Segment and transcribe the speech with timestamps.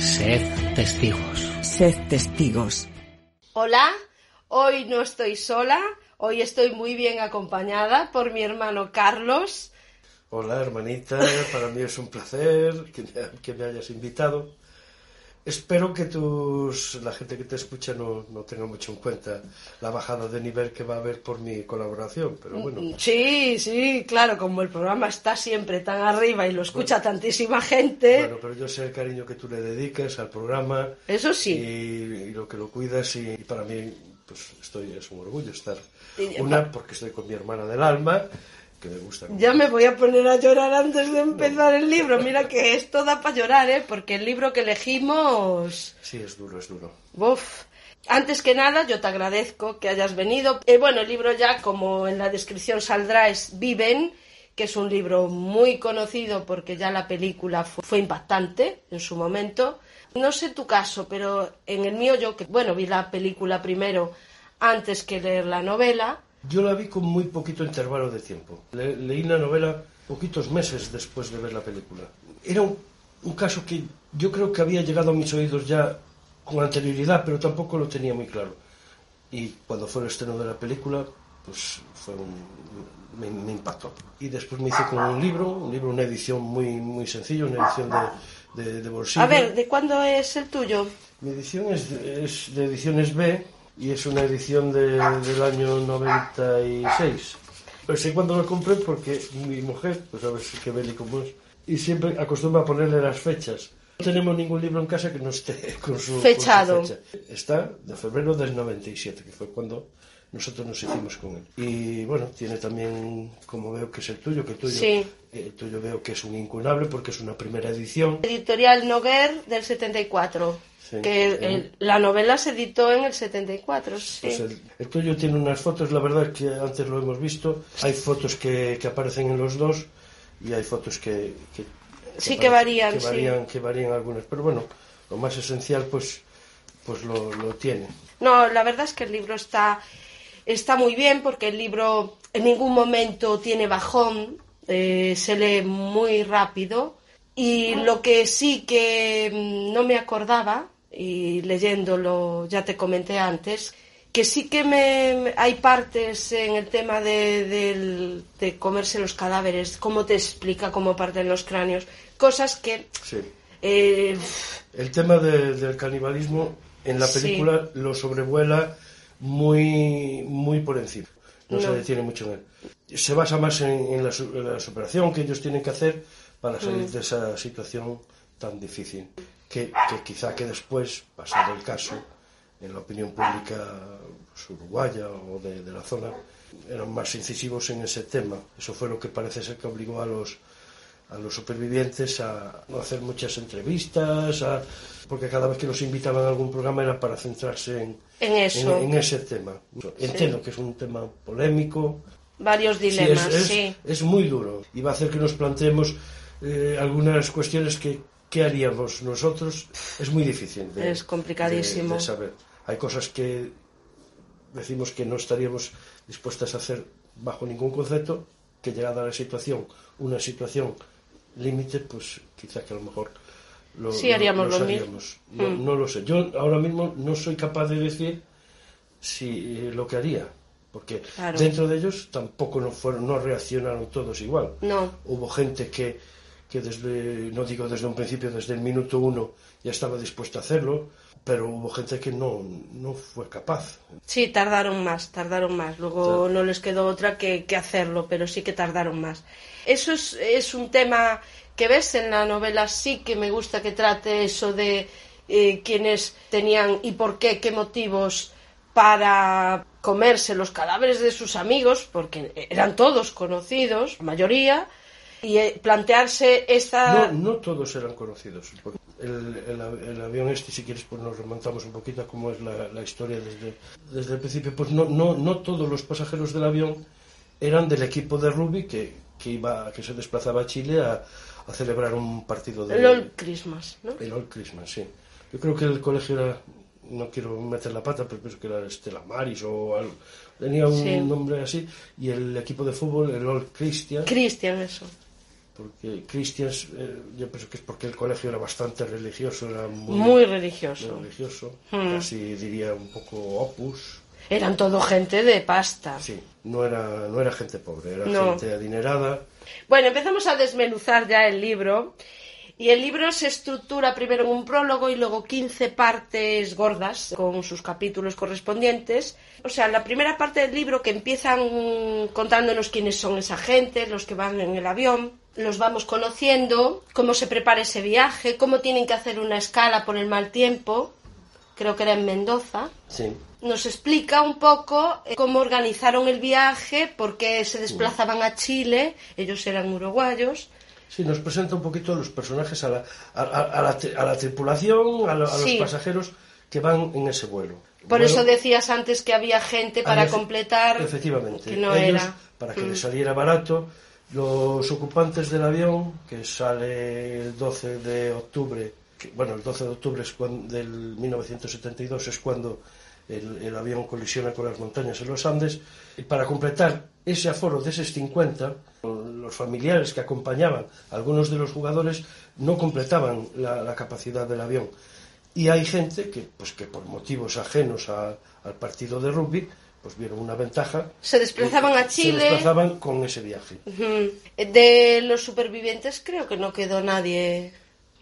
[0.00, 1.52] Sed testigos.
[1.60, 2.88] Sed testigos.
[3.52, 3.90] Hola,
[4.48, 5.78] hoy no estoy sola,
[6.16, 9.72] hoy estoy muy bien acompañada por mi hermano Carlos.
[10.30, 11.20] Hola hermanita,
[11.52, 14.56] para mí es un placer que me, que me hayas invitado.
[15.42, 19.40] Espero que tus, la gente que te escucha no, no tenga mucho en cuenta
[19.80, 22.80] la bajada de nivel que va a haber por mi colaboración, pero bueno.
[22.98, 28.18] Sí, sí, claro, como el programa está siempre tan arriba y lo escucha tantísima gente.
[28.18, 30.90] Bueno, pero yo sé el cariño que tú le dedicas al programa.
[31.08, 31.52] Eso sí.
[31.52, 33.92] Y, y lo que lo cuidas y, y para mí
[34.30, 35.76] pues estoy es un orgullo estar
[36.38, 38.26] una porque estoy con mi hermana del alma
[38.80, 39.40] que me gusta mucho.
[39.40, 42.20] Ya me voy a poner a llorar antes de empezar el libro.
[42.22, 43.84] Mira que esto da para llorar, ¿eh?
[43.86, 45.94] Porque el libro que elegimos...
[46.02, 47.64] sí es duro es duro Uf.
[48.08, 50.60] Antes que nada, yo te agradezco que hayas venido.
[50.66, 54.12] Eh, bueno, el libro ya, como en la descripción saldrá, es Viven,
[54.56, 59.16] que es un libro muy conocido porque ya la película fu- fue, impactante en su
[59.16, 59.78] momento.
[60.14, 64.12] No sé tu caso, pero en el mío yo, que bueno, vi la película primero
[64.58, 66.20] antes que leer la novela.
[66.48, 68.60] Yo la vi con muy poquito intervalo de tiempo.
[68.72, 72.02] Le- leí la novela poquitos meses después de ver la película.
[72.44, 72.76] Era un,
[73.22, 73.82] un caso que
[74.12, 75.98] yo creo que había llegado a mis oídos ya
[76.44, 78.54] con anterioridad pero tampoco lo tenía muy claro.
[79.30, 81.04] Y cuando fue el estreno de la película
[81.44, 82.34] pues fue un,
[83.20, 83.92] me, me impactó.
[84.18, 87.66] Y después me hice con un libro un libro una edición muy muy sencilla una
[87.66, 89.22] edición de, de, de bolsillo.
[89.24, 90.86] A ver, ¿de cuándo es el tuyo?
[91.20, 93.44] mi edición es, es de ediciones B
[93.80, 97.36] y es una edición de- del año 96.
[97.86, 101.22] Pero sé cuándo lo compré porque mi mujer, pues a ver si que Beli como
[101.22, 101.30] es,
[101.66, 103.70] y siempre acostumbra a ponerle las fechas.
[103.98, 106.82] No tenemos ningún libro en casa que no esté con su, con su Fechado.
[106.84, 106.98] fecha.
[107.28, 109.88] Está de febrero del 97, que fue cuando
[110.32, 111.42] nosotros nos hicimos con él.
[111.56, 114.86] Y bueno, tiene también, como veo que es el tuyo, que el tuyo, Sí.
[114.86, 118.20] eh, el tuyo veo que es un incunable porque es una primera edición.
[118.22, 120.58] Editorial Noguer del 74.
[120.88, 124.18] Sí, que el- la novela se editó en el 74, sí.
[124.22, 127.64] Pues el, el tuyo tiene unas fotos, la verdad que antes lo hemos visto.
[127.82, 129.86] Hay fotos que, que aparecen en los dos
[130.44, 131.64] y hay fotos que, que,
[132.18, 133.06] Sí, que aparecen- varían, que sí.
[133.06, 134.24] varían, que varían algunas.
[134.28, 134.64] Pero bueno,
[135.10, 136.22] lo más esencial pues,
[136.84, 137.86] pues lo, lo tiene.
[138.18, 139.80] No, la verdad es que el libro está,
[140.46, 146.22] está muy bien porque el libro en ningún momento tiene bajón, eh, se lee muy
[146.22, 146.96] rápido
[147.34, 153.74] y lo que sí que mm, no me acordaba, y leyéndolo ya te comenté antes,
[154.12, 159.76] que sí que me, hay partes en el tema de, del- de comerse los cadáveres,
[159.76, 161.86] cómo te explica cómo parten los cráneos,
[162.16, 162.86] cosas que...
[163.04, 163.18] Sí.
[163.62, 164.16] eh,
[164.74, 167.20] El tema de- del canibalismo en la Sí.
[167.20, 168.76] película lo sobrevuela
[169.20, 171.06] muy, muy por encima.
[171.48, 171.72] No, se No.
[171.74, 172.98] detiene mucho en él.
[172.98, 176.04] Se basa más en, en la, en la superación que ellos tienen que hacer
[176.40, 176.92] para salir Mm.
[176.92, 177.98] de esa situación
[178.38, 179.08] tan difícil.
[179.48, 181.94] Que, que quizá que después, pasando el caso,
[182.60, 183.56] en la opinión pública
[184.32, 186.12] pues, uruguaya o de, de la zona,
[186.68, 188.36] eran más incisivos en ese tema.
[188.58, 190.38] Eso fue lo que parece ser que obligó a los,
[191.10, 194.62] a los supervivientes a no hacer muchas entrevistas, a-
[195.08, 198.76] porque cada vez que los invitaban a algún programa era para centrarse en, En eso.
[198.78, 199.54] en, en ese tema.
[199.98, 202.00] Entiendo que es un tema polémico.
[202.38, 203.74] varios Sí, dilemas, es, es- sí.
[203.84, 205.94] es muy duro y va a hacer que nos planteemos
[206.42, 208.00] eh, algunas cuestiones que
[208.30, 209.66] ¿qué haríamos nosotros?
[209.98, 210.72] Es muy difícil.
[210.72, 211.88] de- Es complicadísimo.
[211.90, 212.32] de- de saber.
[212.66, 213.50] Hay cosas que
[214.54, 215.72] decimos que no estaríamos
[216.06, 216.84] dispuestas a hacer
[217.16, 218.26] bajo ningún concepto,
[218.62, 219.66] que llegada a la situación,
[219.98, 220.74] una situación
[221.36, 223.10] límite, pues quizá que a lo mejor
[223.78, 224.74] lo, Sí, haríamos lo mismo.
[224.82, 225.16] haríamos.
[225.32, 225.64] No, Mm.
[225.64, 226.04] no lo sé.
[226.04, 228.22] Yo ahora mismo no soy capaz de decir
[229.00, 229.28] si
[229.58, 230.28] eh, lo que haría,
[230.72, 231.38] porque Claro.
[231.38, 234.50] dentro de ellos tampoco no fueron, no reaccionaron todos igual.
[234.62, 234.90] No.
[235.06, 235.98] Hubo gente que,
[236.50, 240.42] que desde, no digo desde un principio, desde el minuto uno ya estaba dispuesta a
[240.42, 240.88] hacerlo,
[241.24, 243.78] pero hubo gente que no, no fue capaz.
[244.06, 245.78] Sí, tardaron más, tardaron más.
[245.78, 249.24] Luego no les quedó otra que, que hacerlo, pero sí que tardaron más.
[249.66, 251.20] Eso es, es un tema
[251.56, 254.88] que ves en la novela, sí que me gusta que trate eso de
[255.28, 258.32] eh, quienes tenían y por qué, qué motivos
[258.72, 264.68] para comerse los cadáveres de sus amigos, porque eran todos conocidos, la mayoría,
[265.22, 267.10] y eh, plantearse esta...
[267.12, 268.52] No, no todos eran conocidos.
[269.00, 272.30] El, el av- el avión este, si quieres, pues nos remontamos un poquito a cómo
[272.30, 273.54] es la, la historia desde,
[273.90, 274.54] desde el principio.
[274.54, 276.84] Pues no, no, no todos los pasajeros del avión
[277.40, 281.02] eran del equipo de rugby que, que, iba, que se desplazaba a Chile a,
[281.46, 282.76] a celebrar un partido de...
[282.76, 283.92] El Old Christmas, ¿no?
[283.98, 284.84] El Old Christmas, sí.
[285.32, 286.36] Yo creo que el colegio era,
[286.90, 289.94] no quiero meter la pata, pero pienso que era Estela Maris o algo.
[290.38, 290.96] Tenía un Sí.
[291.00, 291.66] nombre así.
[291.98, 294.84] Y el equipo de fútbol, el Old Christian, Christian, eso.
[295.62, 299.96] Porque Christians, eh, yo pienso que es porque el colegio era bastante religioso, era muy,
[299.98, 300.94] Muy religioso.
[300.94, 301.92] muy religioso, Hmm.
[301.94, 304.00] casi diría un poco opus.
[304.28, 305.98] Eran todo gente de pasta.
[306.00, 308.30] Sí, no era, no era gente pobre, era No.
[308.30, 309.20] gente adinerada.
[309.68, 311.94] Bueno, empezamos a desmenuzar ya el libro.
[312.56, 317.42] Y el libro se estructura primero en un prólogo y luego 15 partes gordas con
[317.42, 319.16] sus capítulos correspondientes.
[319.42, 324.04] O sea, la primera parte del libro que empiezan contándonos quiénes son esa gente, los
[324.04, 328.86] que van en el avión, los vamos conociendo, cómo se prepara ese viaje, cómo tienen
[328.86, 330.92] que hacer una escala por el mal tiempo,
[331.54, 333.12] creo que era en Mendoza Sí,
[333.42, 338.96] nos explica un poco eh, cómo organizaron el viaje, por qué se desplazaban a Chile,
[339.16, 340.48] ellos eran uruguayos.
[340.88, 342.84] sí, nos presenta un poquito a los personajes, a la,
[343.14, 345.58] a, a- la, a la tripulación, a, lo- a Sí.
[345.58, 346.10] los pasajeros
[346.50, 347.54] que van en ese vuelo.
[347.88, 351.48] Por eso decías antes que había gente para completar, Efectivamente.
[351.50, 352.14] que no Ellos, era.
[352.36, 352.70] para que Mm.
[352.70, 353.68] les saliera barato,
[354.12, 358.74] los ocupantes del avión, que sale el 12 de octubre,
[359.14, 360.14] bueno, el 12 de octubre es
[360.48, 362.60] del 1972 es cuando
[363.08, 365.60] el, avión colisiona con las montañas en los Andes,
[365.96, 371.38] y para completar ese aforo de esos 50, los familiares que acompañaban a algunos de
[371.38, 372.04] los jugadores
[372.36, 374.70] no completaban la, capacidad del avión.
[375.34, 379.48] Y hay gente que, pues, que por motivos ajenos al partido de rugby,
[379.82, 380.90] pues vieron una ventaja.
[381.00, 382.18] Se desplazaban a Chile.
[382.18, 383.58] Se desplazaban con ese viaje.
[384.36, 387.52] De los supervivientes creo que no quedó nadie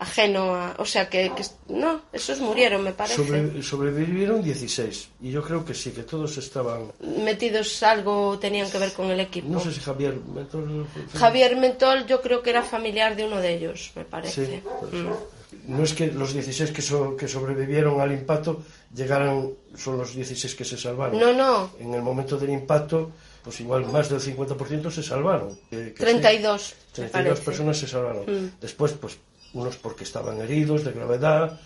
[0.01, 0.77] ajeno a...
[0.79, 3.17] O sea, que, que- no, esos murieron, me parece.
[3.17, 5.09] Sobre- sobrevivieron 16.
[5.23, 6.93] Y yo creo que sí, que todos estaban.
[7.01, 9.49] Metidos algo tenían que ver con el equipo.
[9.49, 10.15] No sé si Javier.
[10.15, 14.47] Mentol- Javier Mentol yo creo que era familiar de uno de ellos, me parece.
[14.47, 15.09] Sí, pues, Mm.
[15.67, 18.63] No es que los 16 que, so- que sobrevivieron al impacto
[18.95, 21.19] llegaran, son los 16 que se salvaron.
[21.19, 23.11] No, no, En el momento del impacto,
[23.43, 25.59] pues igual más del 50% se salvaron.
[25.71, 26.21] Que- que sí.
[26.21, 27.43] 32, me 32 parece.
[27.45, 28.25] personas se salvaron.
[28.27, 28.51] Mm.
[28.61, 29.19] Después, pues,
[29.55, 31.59] unos porque estaban heridos de gravedad.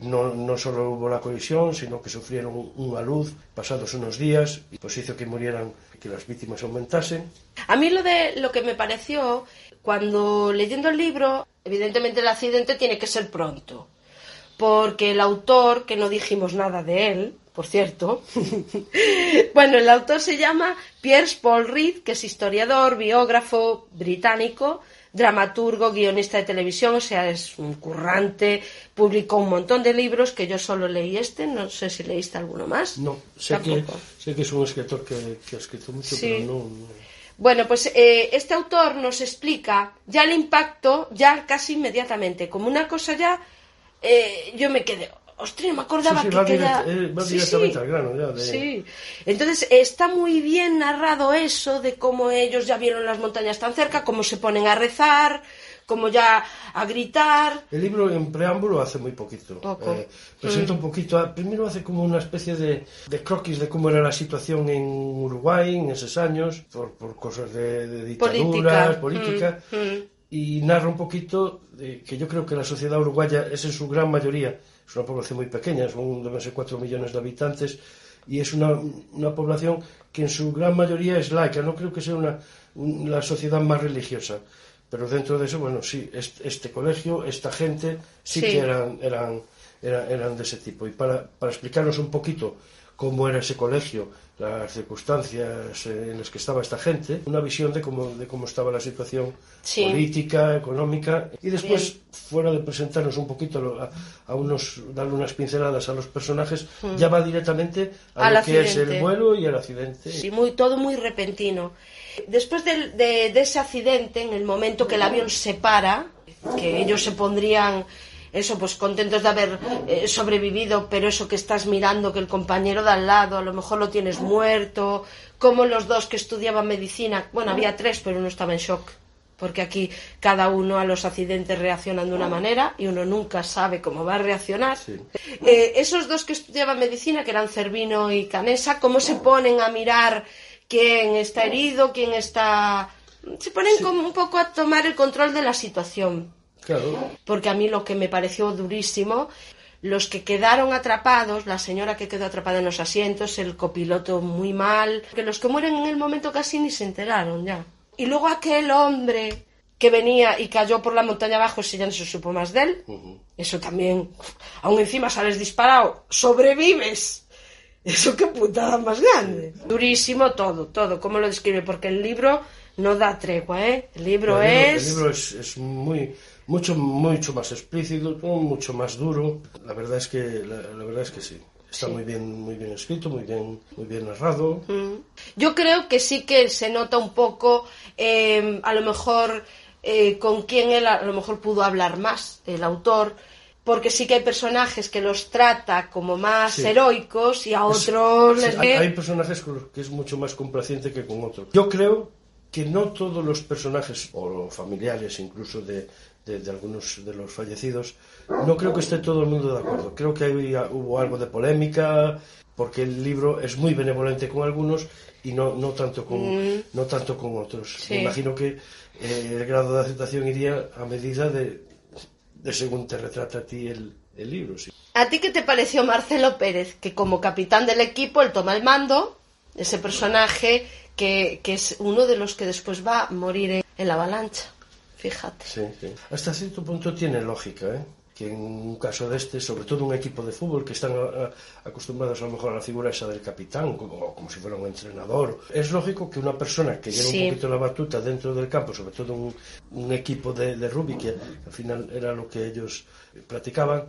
[0.00, 4.78] No, no solo hubo la colisión, sino que sufrieron una luz pasados unos días y
[4.78, 7.30] pues hizo que murieran, que las víctimas aumentasen.
[7.66, 9.44] A mí lo de lo que me pareció
[9.82, 13.88] cuando leyendo el libro, evidentemente el accidente tiene que ser pronto,
[14.56, 18.22] porque el autor, que no dijimos nada de él, por cierto,
[19.54, 24.80] bueno, el autor se llama Pierce Paul Reed, que es historiador, biógrafo británico,
[25.12, 28.62] dramaturgo, guionista de televisión, o sea, es un currante,
[28.94, 32.66] publicó un montón de libros que yo solo leí este, no sé si leíste alguno
[32.66, 32.98] más.
[32.98, 33.84] No, sé que,
[34.18, 36.28] sé que es un escritor que, que ha escrito mucho, Sí.
[36.40, 37.03] pero no, no-
[37.36, 42.86] Bueno, pues eh, este autor nos explica ya el impacto, ya casi inmediatamente, como una
[42.86, 43.40] cosa ya,
[44.02, 46.84] eh, yo me quedé, ostras, me acordaba Sí, sí, que va, queda...
[46.84, 48.26] direct- eh, va Sí, directamente al grano ya.
[48.32, 48.84] de- Sí,
[49.26, 54.04] entonces está muy bien narrado eso de cómo ellos ya vieron las montañas tan cerca,
[54.04, 55.42] cómo se ponen a rezar,
[55.86, 57.64] cómo ya a gritar.
[57.70, 59.60] El libro en preámbulo hace muy poquito.
[59.60, 59.92] Poco.
[59.92, 60.08] Eh,
[60.40, 64.00] presenta un poquito, a- primero hace como una especie de, de croquis de cómo era
[64.00, 69.00] la situación en Uruguay en esos años, por, por cosas de, de dictaduras, Política.
[69.00, 70.02] política, Mm, mm.
[70.30, 73.88] y narra un poquito de que yo creo que la sociedad uruguaya es en su
[73.88, 77.78] gran mayoría, es una población muy pequeña, son, ser 4 millones de habitantes,
[78.26, 78.70] y es una,
[79.12, 82.38] una población que en su gran mayoría es laica, no creo que sea una,
[82.74, 84.38] un- la sociedad más religiosa.
[84.94, 88.46] Pero dentro de eso, bueno, sí, este, este colegio, esta gente, sí, Sí.
[88.46, 89.42] que eran, eran,
[89.82, 90.86] eran, eran de ese tipo.
[90.86, 92.54] Y para, para explicarnos un poquito
[92.94, 94.06] cómo era ese colegio,
[94.38, 98.46] las circunstancias eh, en las que estaba esta gente, una visión de cómo, de cómo
[98.46, 99.84] estaba la situación Sí.
[99.84, 103.90] política, económica, y después, fuera de presentarnos un poquito a,
[104.30, 106.66] a unos, darle unas pinceladas a los personajes,
[106.98, 108.26] ya va directamente a.
[108.26, 110.10] Al lo que es el vuelo y el accidente.
[110.10, 111.72] Sí, muy, todo muy repentino.
[112.26, 116.06] Después del- de, de ese accidente, en el momento que el avión se para,
[116.56, 117.84] que ellos se pondrían,
[118.34, 122.82] eso, pues contentos de haber eh, sobrevivido, pero eso que estás mirando, que el compañero
[122.82, 125.04] de al lado, a lo mejor lo tienes muerto,
[125.38, 128.90] como los dos que estudiaban medicina, bueno, había tres, pero uno estaba en shock.
[129.36, 133.80] Porque aquí cada uno a los accidentes reaccionan de una manera y uno nunca sabe
[133.80, 134.78] cómo va a reaccionar.
[134.78, 134.96] Sí.
[135.44, 139.68] Eh, esos dos que estudiaban medicina, que eran Cervino y Canesa, ¿cómo se ponen a
[139.70, 140.24] mirar
[140.68, 142.90] quién está herido, quién está
[143.38, 146.32] se ponen como un poco a tomar el control de la situación.
[146.64, 149.28] Claro, Porque a mí lo que me pareció durísimo,
[149.82, 154.54] los que quedaron atrapados, la señora que quedó atrapada en los asientos, el copiloto muy
[154.54, 157.64] mal, que los que mueren en el momento casi ni se enteraron ya.
[157.98, 159.44] Y luego aquel hombre
[159.76, 162.62] que venía y cayó por la montaña abajo, si ya no se supo más de
[162.62, 162.84] él,
[163.36, 164.08] eso también,
[164.62, 167.26] aún encima sales disparado, sobrevives.
[167.84, 169.52] Eso qué putada más grande.
[169.66, 172.40] Durísimo todo, todo, cómo lo describe, porque el libro
[172.78, 173.90] no da tregua, ¿eh?
[173.94, 174.82] El libro es...
[174.82, 176.14] el libro es, es muy
[176.46, 179.40] mucho mucho más explícito, mucho más duro.
[179.64, 181.40] La verdad es que la, la verdad es que sí.
[181.70, 184.60] Está muy bien muy bien escrito, muy bien muy bien narrado.
[185.36, 189.44] Yo creo que sí que se nota un poco, eh, a lo mejor,
[189.82, 193.16] eh, con quién él a lo mejor pudo hablar más, el autor,
[193.64, 196.66] porque sí que hay personajes que los trata como más Sí.
[196.66, 200.34] heroicos y a otros Sí, les ve- hay personajes con los que es mucho más
[200.36, 201.48] complaciente que con otros.
[201.52, 202.12] Yo creo
[202.52, 205.88] que no todos los personajes, o familiares incluso de,
[206.26, 207.94] de- de algunos de los fallecidos,
[208.46, 209.94] no creo que esté todo el mundo de acuerdo.
[209.94, 212.18] Creo que había- hubo algo de polémica,
[212.56, 214.86] porque el libro es muy benevolente con algunos
[215.22, 217.76] y no, no, tanto, con, no tanto con otros.
[217.78, 217.82] Mm.
[217.82, 217.94] Sí.
[217.94, 218.58] Me imagino que
[219.00, 221.62] eh, el grado de aceptación iría a medida de,
[222.34, 224.56] de según te retrata a ti el, el libro.
[224.58, 224.70] sí.
[224.96, 226.76] ¿A ti qué te pareció Marcelo Pérez?
[226.80, 229.18] Que como capitán del equipo él toma el mando,
[229.56, 233.88] ese personaje que, que es uno de los que después va a morir en, en
[233.88, 234.44] la avalancha.
[235.04, 235.44] Fíjate.
[235.46, 235.92] Sí, sí.
[236.10, 237.84] Hasta cierto punto tiene lógica, ¿eh?
[238.14, 241.24] que en un caso de este, sobre todo un equipo de fútbol que están a-
[241.26, 241.30] a-
[241.68, 244.66] acostumbrados a lo mejor a la figura esa del capitán, como, como si fuera un
[244.68, 247.22] entrenador, es lógico que una persona que lleva Sí.
[247.24, 249.34] un poquito la batuta dentro del campo, sobre todo un,
[249.72, 251.08] un equipo de, de rugby, que
[251.44, 252.84] al final era lo que ellos
[253.26, 253.84] practicaban,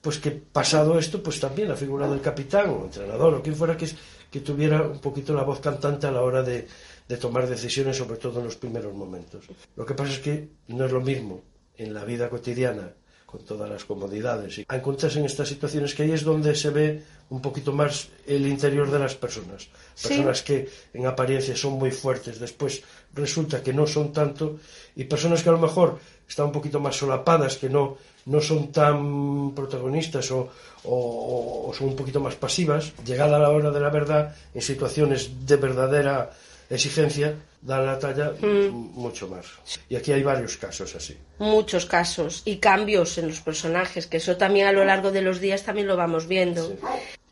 [0.00, 3.76] pues que pasado esto, pues también la figura del capitán o entrenador o quien fuera
[3.76, 3.94] que, es-
[4.28, 6.66] que tuviera un poquito la voz cantante a la hora de,
[7.08, 9.44] de tomar decisiones, sobre todo en los primeros momentos.
[9.76, 11.40] Lo que pasa es que no es lo mismo
[11.76, 12.92] en la vida cotidiana,
[13.26, 16.68] con todas las comodidades, y a encontrarse en estas situaciones que ahí es donde se
[16.68, 19.68] ve un poquito más el interior de las personas.
[19.94, 20.08] Sí.
[20.08, 22.82] Personas que en apariencia son muy fuertes, después
[23.14, 24.58] resulta que no son tanto,
[24.96, 28.70] y personas que a lo mejor están un poquito más solapadas, que no, no son
[28.70, 30.50] tan protagonistas o,
[30.84, 35.46] o- o son un poquito más pasivas, llegada la hora de la verdad, en situaciones
[35.46, 36.30] de verdadera
[36.74, 38.32] exigencia, dan la talla
[38.70, 39.46] mucho más.
[39.88, 41.16] Y aquí hay varios casos así.
[41.38, 45.40] Muchos casos y cambios en los personajes, que eso también a lo largo de los
[45.40, 46.68] días también lo vamos viendo.
[46.68, 46.74] Sí.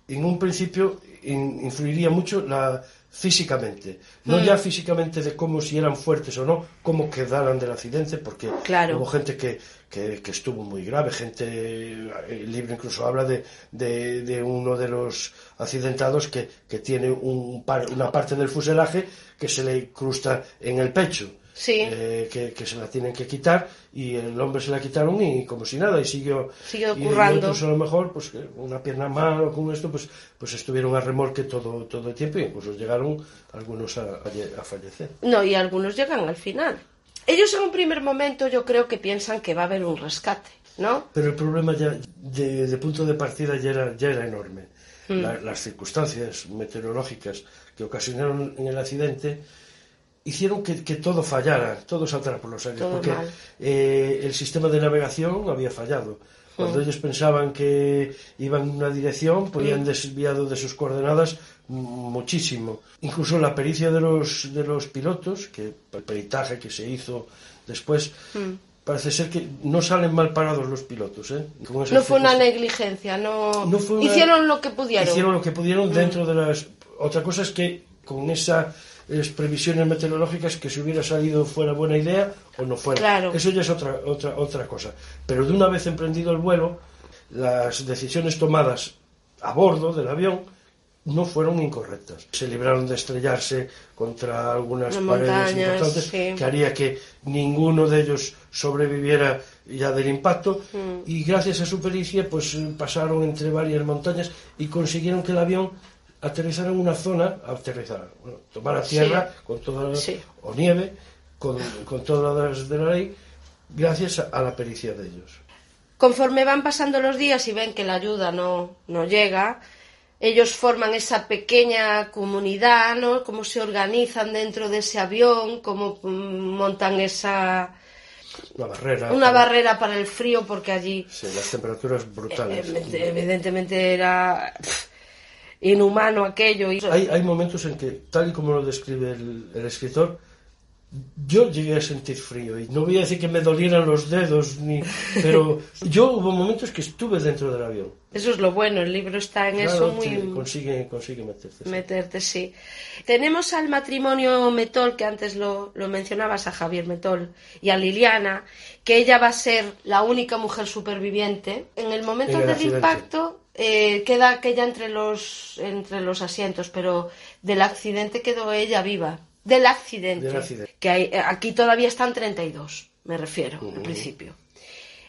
[0.08, 5.96] En un principio in- influiría mucho la físicamente, no ya físicamente de cómo si eran
[5.96, 8.96] fuertes o no, cómo quedaran del accidente, porque Claro.
[8.98, 9.58] hubo gente que,
[9.90, 11.44] que, que estuvo muy grave, gente,
[12.28, 17.64] el libro incluso habla de, de, de uno de los accidentados que, que tiene un
[17.64, 19.06] par- una parte del fuselaje
[19.38, 21.30] que se le incrusta en el pecho.
[21.62, 21.76] Sí.
[21.82, 25.44] eh, que, que se la tienen que quitar y el hombre se la quitaron y
[25.44, 27.38] como si nada y siguió Siguió y currando.
[27.48, 31.00] otros a lo mejor pues una pierna mal o con esto pues pues estuvieron a
[31.00, 33.18] remolque todo todo el tiempo y incluso llegaron
[33.52, 36.78] algunos a, a- a fallecer No, y algunos llegan al final.
[37.26, 40.48] Ellos en un primer momento yo creo que piensan que va a haber un rescate,
[40.78, 41.08] ¿no?
[41.12, 44.62] pero el problema ya de, de punto de partida ya era ya era enorme
[45.10, 45.22] Mm.
[45.22, 47.42] La- las circunstancias meteorológicas
[47.76, 49.40] que ocasionaron en el accidente
[50.24, 53.12] hicieron que, que todo fallara, todo saltara por los aires, Todo porque
[53.58, 56.18] eh, el sistema de navegación había fallado.
[56.56, 56.82] Cuando Mm.
[56.82, 61.36] ellos pensaban que iban en una dirección, pues habían desviado de sus coordenadas
[61.68, 62.80] muchísimo.
[63.00, 67.26] Incluso la pericia de los, de los pilotos, que el peritaje que se hizo
[67.66, 68.54] después, Mm.
[68.84, 71.30] parece ser que no salen mal parados los pilotos.
[71.30, 71.46] ¿eh?
[71.92, 75.08] No fue una negligencia, no, No fue una- hicieron lo que pudieron.
[75.08, 75.54] Hicieron lo que Mm.
[75.54, 76.66] pudieron dentro de las...
[76.98, 78.28] Otra cosa es que con
[79.10, 83.00] esas previsiones meteorológicas que si hubiera salido fuera buena idea o no fuera.
[83.00, 83.32] Claro.
[83.34, 84.92] Eso ya es otra, otra, otra cosa.
[85.26, 86.78] Pero de una vez emprendido el vuelo,
[87.30, 88.94] las decisiones tomadas
[89.40, 90.40] a bordo del avión
[91.06, 92.26] no fueron incorrectas.
[92.30, 96.34] Se libraron de estrellarse contra algunas Las paredes montañas, importantes sí.
[96.36, 101.02] que haría que ninguno de ellos sobreviviera ya del impacto Mm.
[101.06, 105.70] y gracias a su pericia pues pasaron entre varias montañas y consiguieron que el avión
[106.20, 110.20] aterrizara en una zona aterrizara bueno, tomara tierra con toda Sí.
[110.42, 110.92] o nieve
[111.38, 113.14] con, con todas las de la ley
[113.70, 115.40] gracias a, a la pericia de ellos
[115.96, 119.60] Conforme van pasando los días y ven que la ayuda no, no llega,
[120.18, 123.22] ellos forman esa pequeña comunidad, ¿no?
[123.22, 127.74] Cómo se organizan dentro de ese avión, cómo mm, montan esa
[128.54, 133.94] una barrera una barrera para el frío porque allí sí, las temperaturas brutales evidentemente, evidentemente
[133.94, 134.86] era pff,
[135.60, 139.66] inhumano aquello y hay, hay momentos en que tal y como lo describe el, el
[139.66, 140.18] escritor
[141.26, 144.58] yo llegué a sentir frío y no voy a decir que me dolieran los dedos
[144.58, 144.80] ni
[145.22, 149.18] pero yo hubo momentos que estuve dentro del avión Eso es lo bueno, el libro
[149.18, 150.08] está en claro, eso muy...
[150.08, 151.70] te consigue consigue meterte sí.
[151.70, 152.54] Meterte, sí.
[153.04, 158.44] Tenemos al matrimonio Metol, que antes lo, lo mencionabas, a Javier Metol, y a Liliana,
[158.82, 161.66] que ella va a ser la única mujer superviviente.
[161.76, 162.76] En el momento En el del accidente.
[162.78, 167.10] impacto eh, queda aquella entre los, entre los asientos, pero
[167.42, 169.18] del accidente quedó ella viva.
[169.44, 170.26] Del accidente.
[170.26, 170.74] Del accidente.
[170.78, 174.34] Que hay- eh, aquí todavía están 32, me refiero, al principio.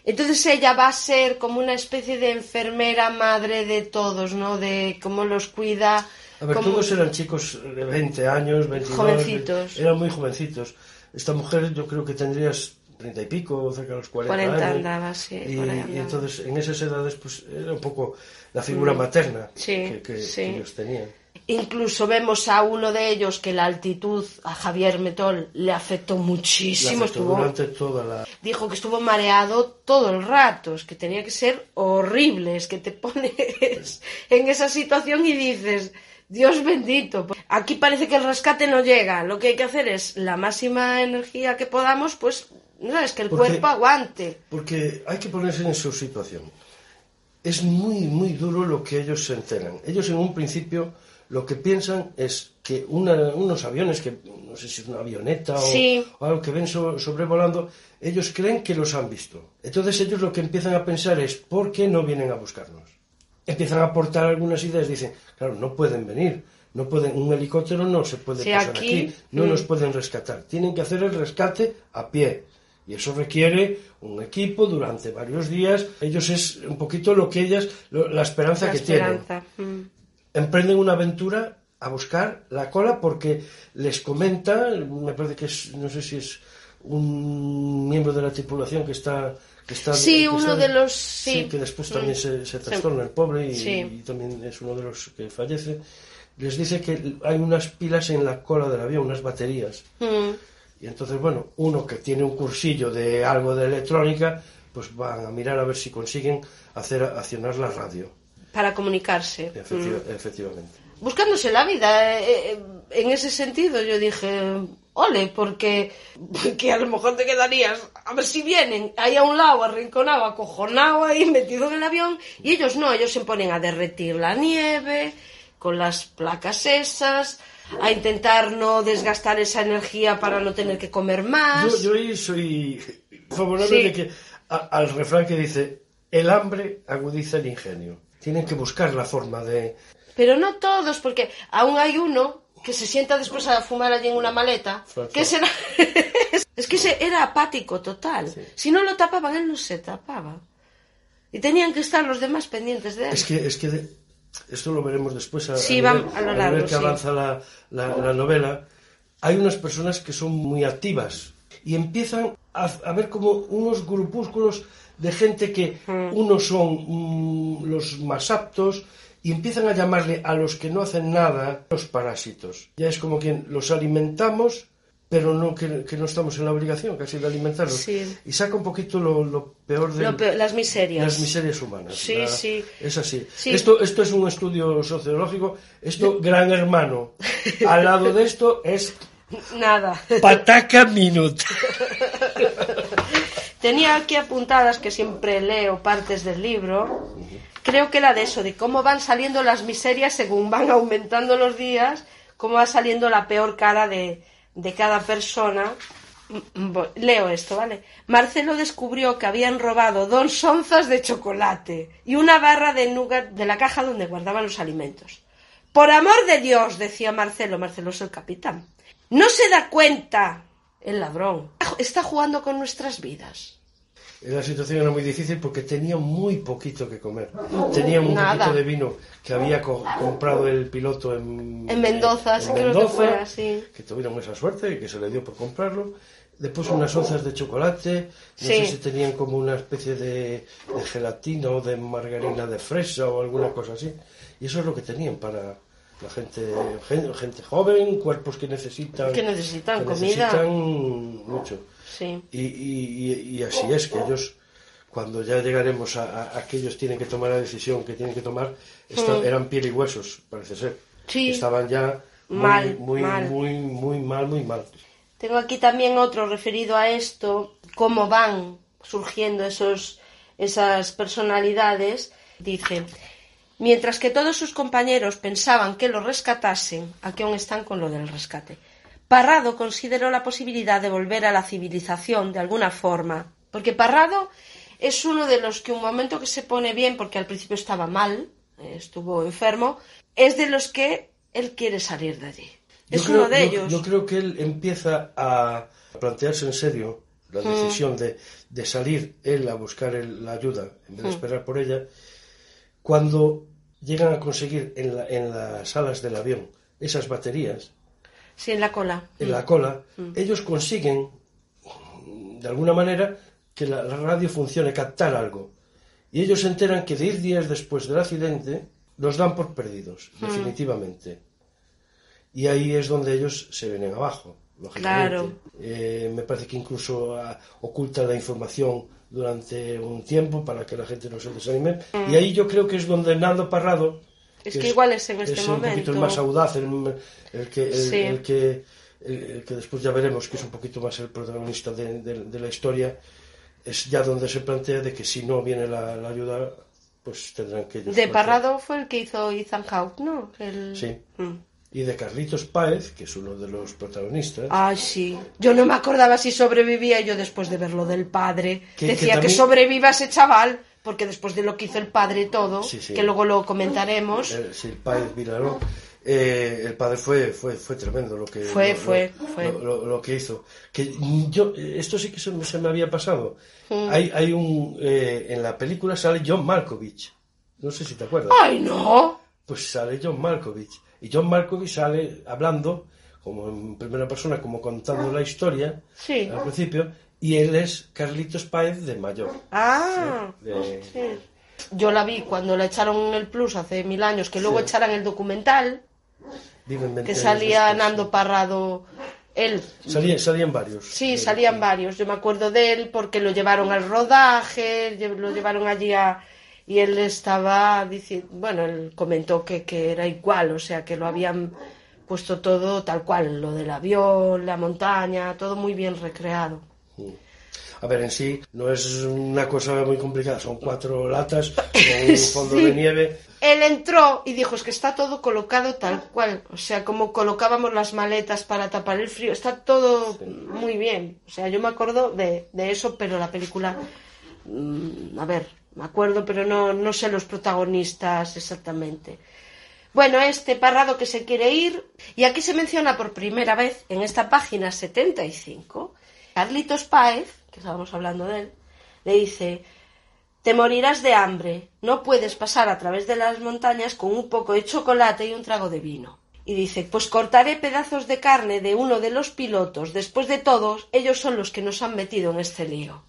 [0.03, 4.57] Entonces ella va a ser como una especie de enfermera madre de todos, ¿no?
[4.57, 6.07] De cómo los cuida.
[6.39, 8.95] A ver, cómo- todos eran chicos de 20 años, 29.
[9.13, 9.77] Jovencitos.
[9.77, 10.73] Eran muy jovencitos.
[11.13, 14.75] Esta mujer yo creo que tendrías 30 y pico, cerca de los 40, 40 años.
[14.77, 15.53] andaba, sí, Y,
[15.93, 18.15] y entonces en esas edades pues era un poco
[18.53, 19.57] la figura materna Mm.
[19.59, 20.35] Sí, que, que- sí.
[20.41, 21.05] que ellos tenían.
[21.47, 27.03] Incluso vemos a uno de ellos que la altitud a Javier Metol le afectó muchísimo.
[27.03, 28.27] afectó Estuvo, durante toda la...
[28.41, 32.77] dijo que estuvo mareado todo el rato, es que tenía que ser horrible, es que
[32.77, 35.91] te pones en esa situación y dices,
[36.29, 40.15] Dios bendito, aquí parece que el rescate no llega, lo que hay que hacer es
[40.17, 42.47] la máxima energía que podamos, pues,
[42.81, 44.37] no es que el Porque- cuerpo aguante.
[44.49, 46.43] Porque hay que ponerse en su situación.
[47.43, 49.79] Es muy, muy duro lo que ellos se enteran.
[49.85, 50.93] Ellos en un principio
[51.29, 55.55] lo que piensan es que una- unos aviones, que no sé si es una avioneta
[55.55, 56.05] o, Sí.
[56.19, 57.69] o algo que ven so- sobrevolando,
[58.01, 59.51] ellos creen que los han visto.
[59.63, 62.83] Entonces ellos lo que empiezan a pensar es, ¿por qué no vienen a buscarnos?
[63.45, 68.03] Empiezan a aportar algunas ideas, dicen, claro, no pueden venir, no pueden, un helicóptero no
[68.05, 69.49] se puede Sí, pasar aquí, aquí, no mm.
[69.49, 72.43] nos pueden rescatar, tienen que hacer el rescate a pie.
[72.87, 75.85] Y eso requiere un equipo durante varios días.
[76.01, 79.39] Ellos es un poquito lo que ellas, lo- la esperanza La que esperanza.
[79.39, 79.55] mm.
[79.55, 79.91] tienen.
[80.33, 83.43] Emprenden una aventura a buscar la cola porque
[83.75, 86.39] les comenta, me parece que es, no sé si es
[86.83, 89.35] un miembro de la tripulación que está...
[89.67, 91.47] Que está Sí, que uno está- de los- sí.
[91.49, 91.93] que después Mm.
[91.93, 93.79] también se, se trastorna el pobre y, Sí.
[93.79, 95.79] y también es uno de los que fallece.
[96.37, 99.83] Les dice que hay unas pilas en la cola del avión, unas baterías.
[99.99, 100.31] Mm.
[100.81, 104.41] Y entonces, bueno, uno que tiene un cursillo de algo de electrónica,
[104.73, 106.41] pues van a mirar a ver si consiguen
[106.73, 108.09] hacer accionar la radio.
[108.51, 109.51] Para comunicarse.
[109.55, 110.11] Efectiva- Mm.
[110.15, 110.71] Efectivamente.
[110.99, 112.19] buscándose la vida.
[112.19, 112.59] eh, eh,
[112.91, 114.41] en ese sentido yo dije,
[114.93, 115.91] ole, porque
[116.57, 120.25] que a lo mejor te quedarías, a ver si vienen, ahí a un lado, arrinconado,
[120.25, 124.33] acojonado ahí, metido en el avión, y ellos no, ellos se ponen a derretir la
[124.35, 125.13] nieve
[125.59, 127.39] con las placas esas,
[127.81, 131.71] a intentar no desgastar esa energía para no tener que comer más.
[131.71, 132.81] Yo, yo ahí soy
[133.29, 133.83] favorable Sí.
[133.83, 134.11] de que
[134.49, 137.99] a- al refrán que dice, el hambre agudiza el ingenio.
[138.19, 139.75] Tienen que buscar la forma de...
[140.15, 144.17] Pero no todos, porque aún hay uno que se sienta después a fumar allí en
[144.17, 145.47] una maleta, que será...
[146.55, 148.31] es que era apático total.
[148.55, 150.39] Si no lo tapaban, él no se tapaba.
[151.31, 153.13] Y tenían que estar los demás pendientes de él.
[153.13, 153.89] Es que, es que de-
[154.49, 156.75] esto lo veremos después a, Sí, a nivel, a lo a largo, nivel que sí.
[156.75, 157.41] avanza la,
[157.71, 158.67] la- la novela.
[159.21, 164.63] Hay unas personas que son muy activas y empiezan a, a ver como unos grupúsculos
[164.97, 165.77] de gente que
[166.13, 168.83] unos son mm, los más aptos
[169.23, 172.69] y empiezan a llamarle a los que no hacen nada los parásitos.
[172.77, 174.65] Ya es como quien los alimentamos,
[175.11, 177.75] pero no que, que no estamos en la obligación casi de alimentarlos.
[177.75, 178.17] Sí.
[178.25, 181.03] Y saca un poquito lo, lo peor de Lo peor- las miserias.
[181.03, 181.93] las miserias humanas.
[181.95, 182.63] Sí, La- sí.
[182.79, 183.27] Es así.
[183.35, 183.49] Sí.
[183.53, 185.57] Esto, esto es un estudio sociológico.
[185.81, 187.11] Esto, gran hermano.
[187.67, 188.93] Al lado de esto es
[189.57, 190.01] Nada.
[190.21, 191.43] Pataca Minute.
[193.61, 197.15] Tenía aquí apuntadas que siempre leo partes del libro.
[197.63, 201.57] Creo que era de eso, de cómo van saliendo las miserias según van aumentando los
[201.57, 202.05] días,
[202.37, 204.23] cómo va saliendo la peor cara de,
[204.55, 205.73] de cada persona.
[206.29, 207.83] Mm, bo- Leo esto, ¿vale?
[208.07, 213.45] Marcelo descubrió que habían robado dos onzas de chocolate y una barra de nougat de
[213.45, 215.21] la caja donde guardaban los alimentos.
[215.73, 218.67] Por amor de Dios, decía Marcelo, Marcelo es el capitán.
[219.09, 220.43] No se da cuenta
[220.81, 221.51] el ladrón.
[221.77, 223.59] Está jugando con nuestras vidas.
[224.23, 227.31] La situación era muy difícil porque tenía muy poquito que comer.
[227.73, 228.33] Tenía un Nada.
[228.45, 232.71] poquito de vino que había co- comprado el piloto en, En Mendoza, en sí, creo
[232.81, 233.63] que fuera, sí.
[233.75, 235.93] que tuvieron esa suerte y que se le dio por comprarlo.
[236.37, 238.09] Después unas onzas de chocolate,
[238.41, 238.53] no Sí.
[238.57, 243.21] sé si tenían como una especie de, de gelatina o de margarina de fresa o
[243.21, 243.91] alguna cosa así.
[244.39, 245.55] Y eso es lo que tenían para
[246.01, 246.41] la gente,
[246.87, 250.25] gen- gente joven, cuerpos que necesitan, Que necesitan que comida.
[250.31, 250.47] necesitan
[251.27, 251.57] mucho.
[251.97, 252.21] Sí.
[252.31, 254.35] Y, y- y- y así es que ellos,
[254.89, 258.15] cuando ya llegaremos a, a- a que ellos tienen que tomar la decisión que tienen
[258.15, 258.55] que tomar,
[258.89, 260.77] esta- eran piel y huesos, parece ser.
[261.07, 261.31] Sí.
[261.31, 263.23] Estaban ya muy, Mal, muy, mal.
[263.29, 264.63] muy, muy mal, muy mal.
[265.17, 269.99] Tengo aquí también otro referido a esto, cómo van surgiendo esos,
[270.37, 272.11] esas personalidades.
[272.39, 272.83] Dice,
[273.59, 278.07] mientras que todos sus compañeros pensaban que lo rescatasen, aquí aún están con lo del
[278.07, 278.57] rescate.
[279.11, 284.29] Parrado consideró la posibilidad de volver a la civilización de alguna forma, porque Parrado
[284.79, 287.87] es uno de los que un momento que se pone bien, porque al principio estaba
[287.87, 289.79] mal, eh, estuvo enfermo,
[290.15, 292.49] es de los que él quiere salir de allí.
[292.89, 293.71] Yo es creo- uno de yo- ellos.
[293.73, 295.67] Yo creo que él empieza a
[295.99, 297.35] plantearse en serio Mm.
[297.35, 298.17] la decisión de,
[298.49, 300.95] de salir él a buscar el- la ayuda en Mm.
[300.95, 301.83] vez de esperar por ella,
[302.81, 303.45] cuando
[303.81, 307.71] llegan a conseguir en, la- en las alas del avión esas baterías
[308.41, 309.03] Sí, en la cola.
[309.19, 309.83] en la cola,
[310.15, 311.09] ellos consiguen
[312.39, 313.15] de alguna manera
[313.53, 315.51] que la, la radio funcione, captar algo.
[316.11, 318.65] Y ellos se enteran que 10 días después del accidente
[318.97, 321.19] los dan por perdidos, definitivamente.
[322.33, 325.09] Y ahí es donde ellos se vienen abajo, lógicamente.
[325.09, 325.33] Claro.
[325.61, 330.87] Eh, me parece que incluso ah, ocultan la información durante un tiempo para que la
[330.87, 331.77] gente no se desanime.
[332.09, 334.01] Y ahí yo creo que es donde Nando Parrado
[334.43, 336.01] Es que igual es en este es un poquito el momento.
[336.01, 336.95] más audaz, el,
[337.33, 337.95] el que, el, Sí.
[337.97, 338.63] el que,
[339.05, 342.39] el, que después ya veremos que es un poquito más el protagonista de, de- de
[342.39, 342.97] la historia,
[343.65, 346.51] es ya donde se plantea de que si no viene la, la ayuda,
[347.03, 347.81] pues tendrán que...
[347.81, 348.07] De.
[348.07, 350.31] Parrado fue el que hizo Ethan Hawke, ¿no?
[350.39, 350.75] El...
[350.75, 350.97] Sí.
[351.17, 351.33] Mm.
[351.73, 355.17] Y de Carlitos Páez, que es uno de los protagonistas, Ay, sí.
[355.39, 358.61] Yo no me acordaba si sobrevivía yo después de ver lo del padre.
[358.75, 361.87] Que- decía que que, también- sobreviva ese chaval, porque después de lo que hizo el
[361.87, 362.93] padre todo, Sí, sí.
[362.93, 364.31] que luego lo comentaremos.
[364.31, 365.59] el, sí, el Vilaró,
[366.03, 369.51] eh, el padre fue, fue, fue tremendo lo que, Fue, lo, fue, lo- fue.
[369.53, 370.43] Lo, que hizo.
[370.71, 370.91] Que
[371.29, 373.37] yo, esto sí que se, me- se me había pasado.
[373.69, 373.89] Mm.
[373.89, 377.13] Hay, hay un, eh, en la película sale John Malkovich.
[377.59, 378.31] No sé si te acuerdas.
[378.41, 379.19] ¡Ay, no!
[379.45, 380.71] Pues sale John Malkovich.
[381.01, 382.87] Y John Malkovich sale hablando,
[383.23, 386.27] como en primera persona, como contando la historia Sí.
[386.33, 386.91] al principio,
[387.21, 389.31] y él es Carlitos Páez de mayor.
[389.51, 391.19] Ah, De- sí.
[391.71, 394.63] Yo la vi cuando la echaron en el Plus hace mil años, que luego Sí.
[394.63, 395.83] echaran el documental,
[396.65, 398.83] viven 20 que salía Nando Parrado,
[399.35, 399.61] él.
[399.87, 400.83] Salía- salían varios.
[400.85, 401.97] Sí, salían varios.
[401.97, 406.23] Yo me acuerdo de él porque lo llevaron al rodaje, lo llevaron allí a...
[406.67, 411.05] Y él estaba diciendo, bueno, él comentó que, que era igual, o sea, que lo
[411.05, 411.53] habían
[412.07, 416.61] puesto todo tal cual, lo del avión, la montaña, todo muy bien recreado.
[417.81, 421.63] A ver, en sí no es una cosa muy complicada, son cuatro latas con
[422.09, 423.19] un fondo de nieve.
[423.41, 427.73] Él entró y dijo, es que está todo colocado tal cual, o sea, como colocábamos
[427.73, 431.19] las maletas para tapar el frío, está todo muy bien.
[431.27, 433.77] O sea, yo me acuerdo de, de eso, pero la película,
[434.45, 439.17] mm, a ver, me acuerdo, pero no, no sé los protagonistas exactamente.
[439.93, 441.83] Bueno, este parrado que se quiere ir,
[442.15, 445.95] y aquí se menciona por primera vez en esta página 75,
[446.33, 448.51] Carlitos Páez, que estábamos hablando de él,
[449.03, 449.63] le dice,
[450.43, 454.53] te morirás de hambre, no puedes pasar a través de las montañas con un poco
[454.53, 456.19] de chocolate y un trago de vino.
[456.45, 460.87] Y dice, pues cortaré pedazos de carne de uno de los pilotos, después de todos,
[460.91, 463.03] ellos son los que nos han metido en este lío.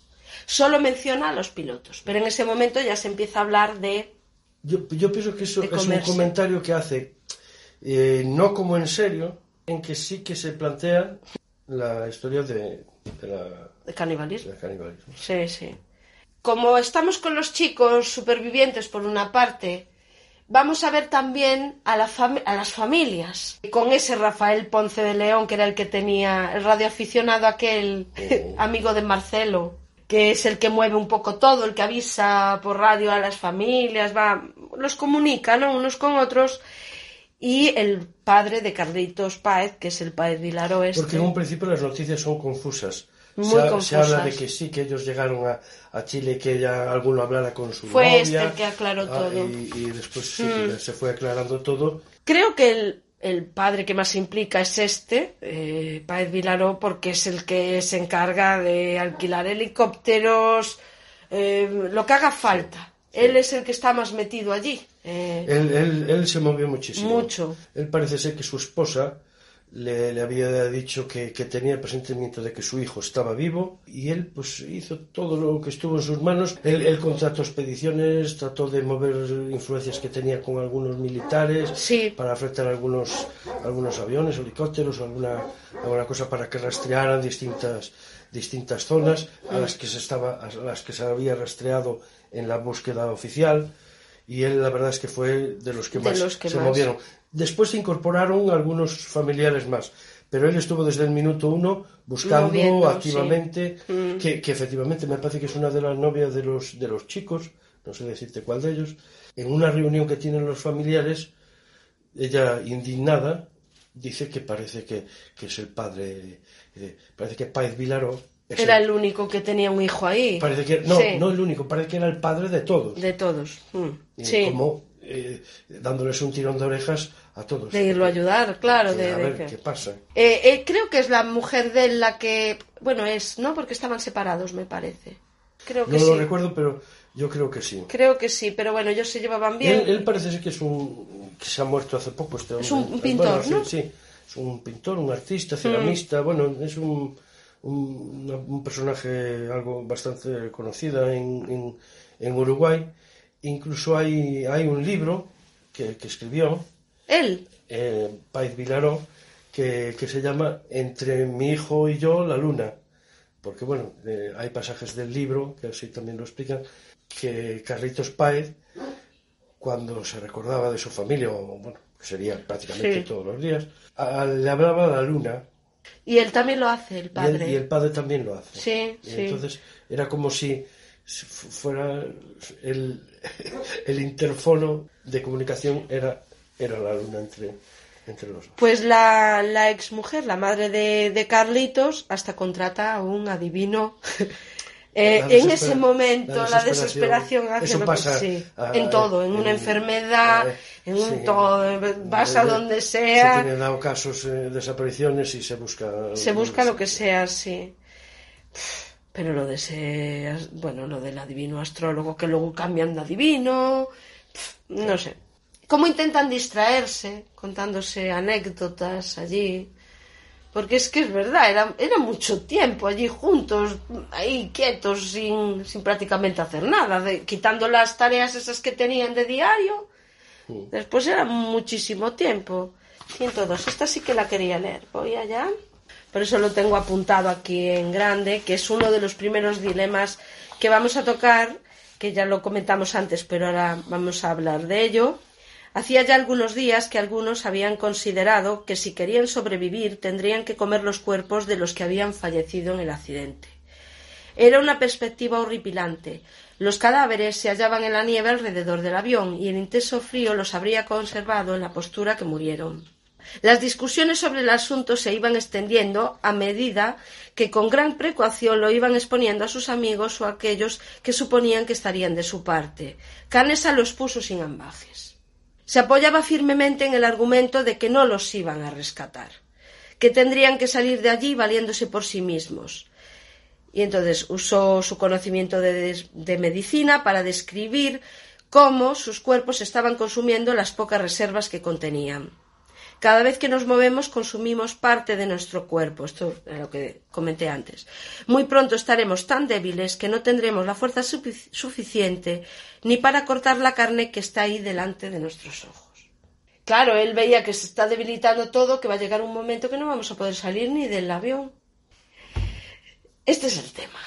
[0.44, 4.14] Solo menciona a los pilotos, pero en ese momento ya se empieza a hablar de
[4.62, 7.14] Yo, yo pienso que eso es un comentario que hace,
[7.80, 11.18] eh, no como en serio, en que sí que se plantea
[11.68, 12.85] la historia de,
[13.20, 14.52] de la, de canibalismo.
[15.16, 15.74] Sí, sí.
[16.40, 19.86] Como estamos con los chicos supervivientes por una parte,
[20.48, 22.08] vamos a ver también a, la
[22.44, 23.60] a las familias.
[23.70, 28.08] Con ese Rafael Ponce de León, que era el que tenía el radioaficionado aquel
[28.58, 32.78] amigo de Marcelo, que es el que mueve un poco todo, el que avisa por
[32.78, 35.74] radio a las familias, va, los comunica, ¿no?
[35.74, 36.60] Unos con otros.
[37.44, 41.02] Y el padre de Carlitos Páez, que es el Páez Vilaró este.
[41.02, 43.09] Porque en un principio las noticias son confusas.
[43.35, 45.59] Muy se, habla de que sí, que ellos llegaron a,
[45.90, 48.22] a Chile, que ya alguno hablara con su Fue novia.
[48.22, 49.44] este el que aclaró ah, todo.
[49.44, 49.70] Mm.
[49.74, 52.02] Y, y después sí, que se fue aclarando todo.
[52.22, 57.26] Creo que el, el padre que más implica es este, eh, Páez Vilaró, porque es
[57.26, 60.78] el que se encarga de alquilar helicópteros,
[61.28, 62.91] eh, lo que haga falta.
[63.12, 64.81] Él es el que está más metido allí.
[65.05, 67.11] eh, Él, él, él se movió muchísimo.
[67.20, 67.55] Mucho.
[67.75, 69.18] Él parece ser que su esposa
[69.72, 73.81] le, le había dicho que, que tenía el presentimiento de que su hijo estaba vivo
[73.87, 76.57] y él pues hizo todo lo que estuvo en sus manos.
[76.62, 79.14] Él, él contrató expediciones, trató de mover
[79.51, 82.12] influencias que tenía con algunos militares Sí.
[82.14, 83.27] para afectar algunos,
[83.64, 85.40] algunos aviones, helicópteros, alguna,
[85.83, 87.92] alguna cosa para que rastrearan distintas
[88.31, 92.01] distintas zonas a las que se estaba a las que se había rastreado
[92.32, 93.72] en la búsqueda oficial
[94.26, 96.56] y él la verdad es que fue de los que De más los que se
[96.56, 96.66] más.
[96.66, 96.96] movieron.
[97.30, 99.92] Después se incorporaron algunos familiares más,
[100.28, 103.92] pero él estuvo desde el minuto uno buscando Moviendo, activamente, sí.
[103.92, 104.18] Mm.
[104.18, 107.06] que, que efectivamente me parece que es una de las novias de los, de los
[107.06, 107.50] chicos,
[107.84, 108.96] no sé decirte cuál de ellos,
[109.36, 111.30] en una reunión que tienen los familiares,
[112.14, 113.48] ella indignada
[113.94, 115.06] dice que parece que,
[115.38, 116.40] que es el padre,
[116.76, 118.20] eh, parece que Páez Vilaró
[118.58, 120.38] Era el- único que tenía un hijo ahí.
[120.40, 123.00] parece que, no, Sí, no el único, parece que era el padre de todos.
[123.00, 123.58] De todos.
[123.72, 123.88] Mm,
[124.18, 124.44] Y Sí.
[124.46, 127.72] como eh, dándoles un tirón de orejas a todos.
[127.72, 128.94] De irlo a ayudar, claro.
[128.94, 129.96] De, a ver qué pasa.
[130.14, 132.58] Eh, eh, creo que es la mujer de él la que.
[132.80, 133.52] Bueno, es, ¿no?
[133.54, 135.16] Porque estaban separados, me parece.
[135.66, 136.06] Creo que No sí.
[136.06, 136.80] lo recuerdo, pero
[137.14, 137.82] yo creo que sí.
[137.88, 139.80] Creo que sí, pero bueno, ellos se llevaban bien.
[139.80, 142.70] Él, él parece ser que es un que se ha muerto hace poco este Es
[142.70, 143.64] un pintor, Bueno, sí, ¿no?
[143.64, 143.78] sí,
[144.28, 147.16] es un pintor, un artista, ceramista, bueno, es un,
[147.62, 151.77] un, personaje algo bastante conocido en, en,
[152.20, 152.87] en Uruguay.
[153.42, 155.27] Incluso hay, hay un libro
[155.72, 156.64] que, que escribió
[157.09, 157.46] Él.
[157.68, 159.01] eh, Páez Vilaró
[159.53, 162.72] que, que se llama Entre mi hijo y yo, la luna.
[163.40, 166.62] Porque, bueno, eh, hay pasajes del libro, que así también lo explican,
[167.09, 168.53] que Carlitos Páez,
[169.59, 173.05] cuando se recordaba de su familia, o bueno, que sería prácticamente Sí.
[173.09, 175.42] todos los días, a- le hablaba a la luna.
[176.04, 177.50] Y él también lo hace, el Y, él- padre.
[177.50, 178.58] y el padre también lo hace.
[178.60, 179.20] Sí, Y sí.
[179.22, 180.64] entonces era como si
[181.04, 182.04] si fu- fuera
[182.62, 183.00] el,
[183.86, 186.22] el interfono de comunicación era,
[186.58, 187.50] era la luna entre,
[188.06, 188.54] entre los dos.
[188.56, 193.98] Pues la, la exmujer, la madre de, de Carlitos, hasta contrata a un adivino.
[194.94, 199.33] Eh, en ese momento, la la desesperación, hace lo que- sí, ah, en todo, en,
[199.33, 203.59] en- una enfermedad, eh, en un sí, todo, vas a Eh, donde Se sea, tienen
[203.59, 205.90] dado casos de desapariciones y se busca.
[206.14, 207.74] se busca lo que sea, sí.
[209.12, 213.88] Pero lo de ese, bueno, lo del adivino astrólogo que luego cambian de adivino,
[214.68, 215.14] no sé.
[215.66, 219.70] ¿Cómo intentan distraerse contándose anécdotas allí?
[220.52, 223.76] Porque es que es verdad, era, era mucho tiempo allí juntos,
[224.10, 229.24] ahí quietos, sin, sin prácticamente hacer nada, de- quitando las tareas esas que tenían de
[229.24, 229.88] diario.
[230.48, 232.72] Después era muchísimo tiempo.
[233.16, 234.82] 102, esta sí que la quería leer.
[234.92, 235.48] Voy allá.
[236.12, 240.18] Por eso lo tengo apuntado aquí en grande, que es uno de los primeros dilemas
[240.60, 241.56] que vamos a tocar,
[241.98, 245.18] que ya lo comentamos antes, pero ahora vamos a hablar de ello.
[245.74, 250.85] Hacía ya algunos días que algunos habían considerado que si querían sobrevivir tendrían que comer
[250.85, 253.48] los cuerpos de los que habían fallecido en el accidente.
[254.37, 256.20] Era una perspectiva horripilante.
[256.58, 260.54] Los cadáveres se hallaban en la nieve alrededor del avión y el intenso frío los
[260.54, 262.85] habría conservado en la postura que murieron.
[263.40, 266.96] Las discusiones sobre el asunto se iban extendiendo a medida
[267.35, 271.64] que con gran precaución lo iban exponiendo a sus amigos o a aquellos que suponían
[271.64, 272.96] que estarían de su parte.
[273.28, 275.12] Canesa los puso sin ambajes.
[275.72, 279.30] Se apoyaba firmemente en el argumento de que no los iban a rescatar,
[279.98, 282.90] que tendrían que salir de allí valiéndose por sí mismos.
[283.72, 288.02] Y entonces usó su conocimiento de, medicina para describir
[288.50, 292.28] cómo sus cuerpos estaban consumiendo las pocas reservas que contenían.
[293.06, 297.48] Cada vez que nos movemos consumimos parte de nuestro cuerpo, esto es lo que comenté
[297.48, 297.88] antes.
[298.28, 302.44] Muy pronto estaremos tan débiles que no tendremos la fuerza sufic- suficiente
[302.84, 305.98] ni para cortar la carne que está ahí delante de nuestros ojos.
[306.64, 309.78] Claro, él veía que se está debilitando todo, que va a llegar un momento que
[309.78, 311.50] no vamos a poder salir ni del avión.
[313.26, 313.98] Este es el tema.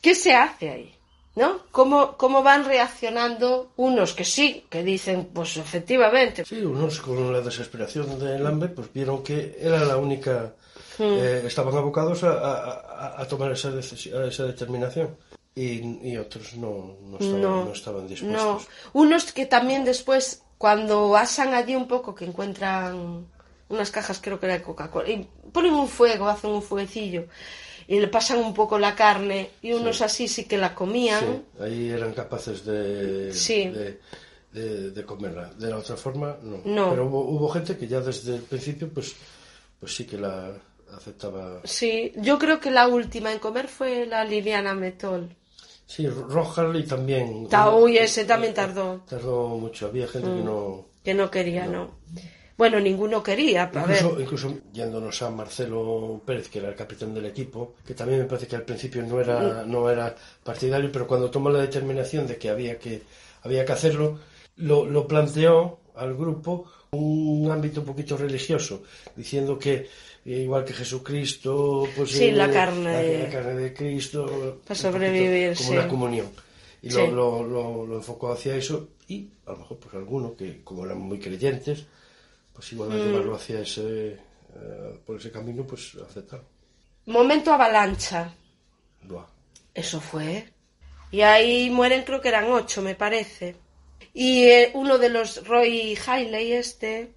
[0.00, 0.93] ¿Qué se hace ahí?
[1.36, 1.58] ¿No?
[1.72, 7.40] ¿Cómo, cómo van reaccionando unos que sí, que dicen, pues efectivamente, Sí, unos con la
[7.40, 10.54] desesperación del hambre, pues vieron que era la única.
[10.96, 11.02] Hmm.
[11.02, 15.16] eh, estaban abocados a, a- a- tomar esa, a esa determinación.
[15.56, 18.68] Y, y otros no, no, estaban, no, estaban No, dispuestos.
[18.92, 23.26] unos que también después, cuando asan allí un poco, que encuentran
[23.68, 27.24] unas cajas, creo que era de Coca-Cola, y ponen un fuego, hacen un fueguecillo,
[27.88, 31.20] y le pasan un poco la carne, y unos así sí que la comían.
[31.20, 33.66] Sí, ahí eran capaces de, Sí.
[33.68, 34.00] de,
[34.52, 35.50] de- de comerla.
[35.58, 36.60] De la otra forma, no.
[36.64, 36.90] No.
[36.90, 39.14] Pero hubo, hubo gente que ya desde el principio, pues,
[39.80, 40.52] pues sí que la
[40.96, 41.60] aceptaba.
[41.64, 45.28] Sí, yo creo que la última en comer fue la Liliana Metol.
[45.86, 47.46] Sí, Rojarly también.
[47.48, 49.02] Ta- uy, ese también tardó.
[49.08, 49.86] Tardó mucho.
[49.86, 50.86] Había gente que no.
[51.04, 51.90] Que no quería, no.
[52.56, 53.96] Bueno, ninguno quería, a ver.
[54.04, 58.26] Incluso, incluso yéndonos a Marcelo Pérez, que era el capitán del equipo, que también me
[58.26, 60.14] parece que al principio no era, no era
[60.44, 63.02] partidario, pero cuando tomó la determinación de que había que,
[63.42, 64.18] había que hacerlo,
[64.58, 68.84] lo, lo planteó al grupo un ámbito un poquito religioso,
[69.16, 69.88] diciendo que
[70.24, 74.22] eh, igual que Jesucristo, pues Sí, la eh, carne la, de- la carne de Cristo,
[74.24, 74.28] un
[74.60, 75.74] poquito sobrevivir, como sí.
[75.74, 76.26] una comunión.
[76.82, 76.96] Y Sí.
[76.98, 80.84] lo, lo, lo, lo enfocó hacia eso y a lo mejor pues alguno que como
[80.84, 81.86] eran muy creyentes
[82.54, 82.92] pues igual Mm.
[82.92, 84.16] a llevarlo hacia ese
[84.56, 86.40] eh, por ese camino, pues aceptar.
[87.06, 88.32] Momento avalancha.
[89.02, 89.26] Buah.
[89.74, 90.48] Eso fue.
[91.10, 93.56] Y ahí mueren, creo que eran ocho, me parece.
[94.12, 97.12] Y eh, uno de los, Roy Hailey, este,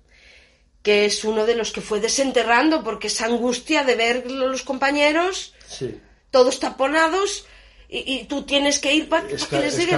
[0.82, 5.54] que es uno de los que fue desenterrando, porque esa angustia de ver los compañeros,
[5.68, 6.00] Sí.
[6.32, 7.46] todos taponados,
[7.90, 9.92] y, y tú tienes que ir para Esca- que les llegue,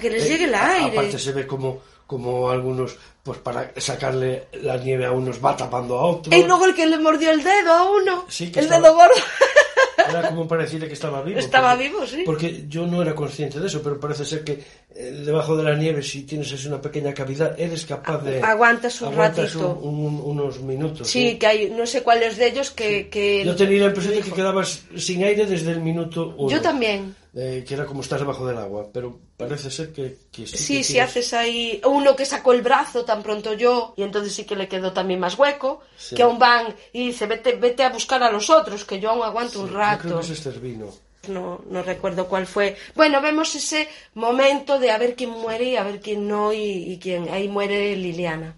[0.00, 0.98] que les Eh, llegue el a- aire.
[0.98, 5.96] Aparte se ve como, como algunos, pues para sacarle la nieve a unos va tapando
[5.96, 6.34] a otros.
[6.34, 8.94] Y luego el que le mordió el dedo a uno, Sí, que el estaba- dedo
[8.96, 9.14] gordo.
[10.10, 11.38] Era como para decirle que estaba vivo.
[11.38, 12.22] Estaba porque- vivo, sí.
[12.26, 14.54] Porque yo no era consciente de eso, pero parece ser que
[14.92, 18.40] eh, debajo de la nieve, si tienes así una pequeña cavidad, eres capaz de...
[18.42, 19.78] Aguantas un aguantas ratito.
[19.82, 21.06] un- un- unos minutos.
[21.06, 23.08] Sí, que hay, no sé cuáles de ellos que...
[23.08, 26.50] que Yo tenía la impresión de que quedabas sin aire desde el minuto uno.
[26.50, 27.14] Yo también.
[27.32, 30.56] Eh, que era como estar debajo del agua, pero parece ser que, que sí.
[30.58, 34.02] Sí, que si tienes- haces ahí uno que sacó el brazo tan pronto yo y
[34.02, 36.16] entonces sí que le quedó también más hueco, Sí.
[36.16, 39.22] que aún van y dice vete, vete a buscar a los otros, que yo aún
[39.22, 40.20] aguanto un Yo creo rato.
[40.20, 40.86] que es Cervino.
[41.28, 42.76] No, no recuerdo cuál fue.
[42.96, 46.58] Bueno, vemos ese momento de a ver quién muere y a ver quién no y,
[46.92, 47.28] y quién.
[47.28, 48.56] Ahí muere Liliana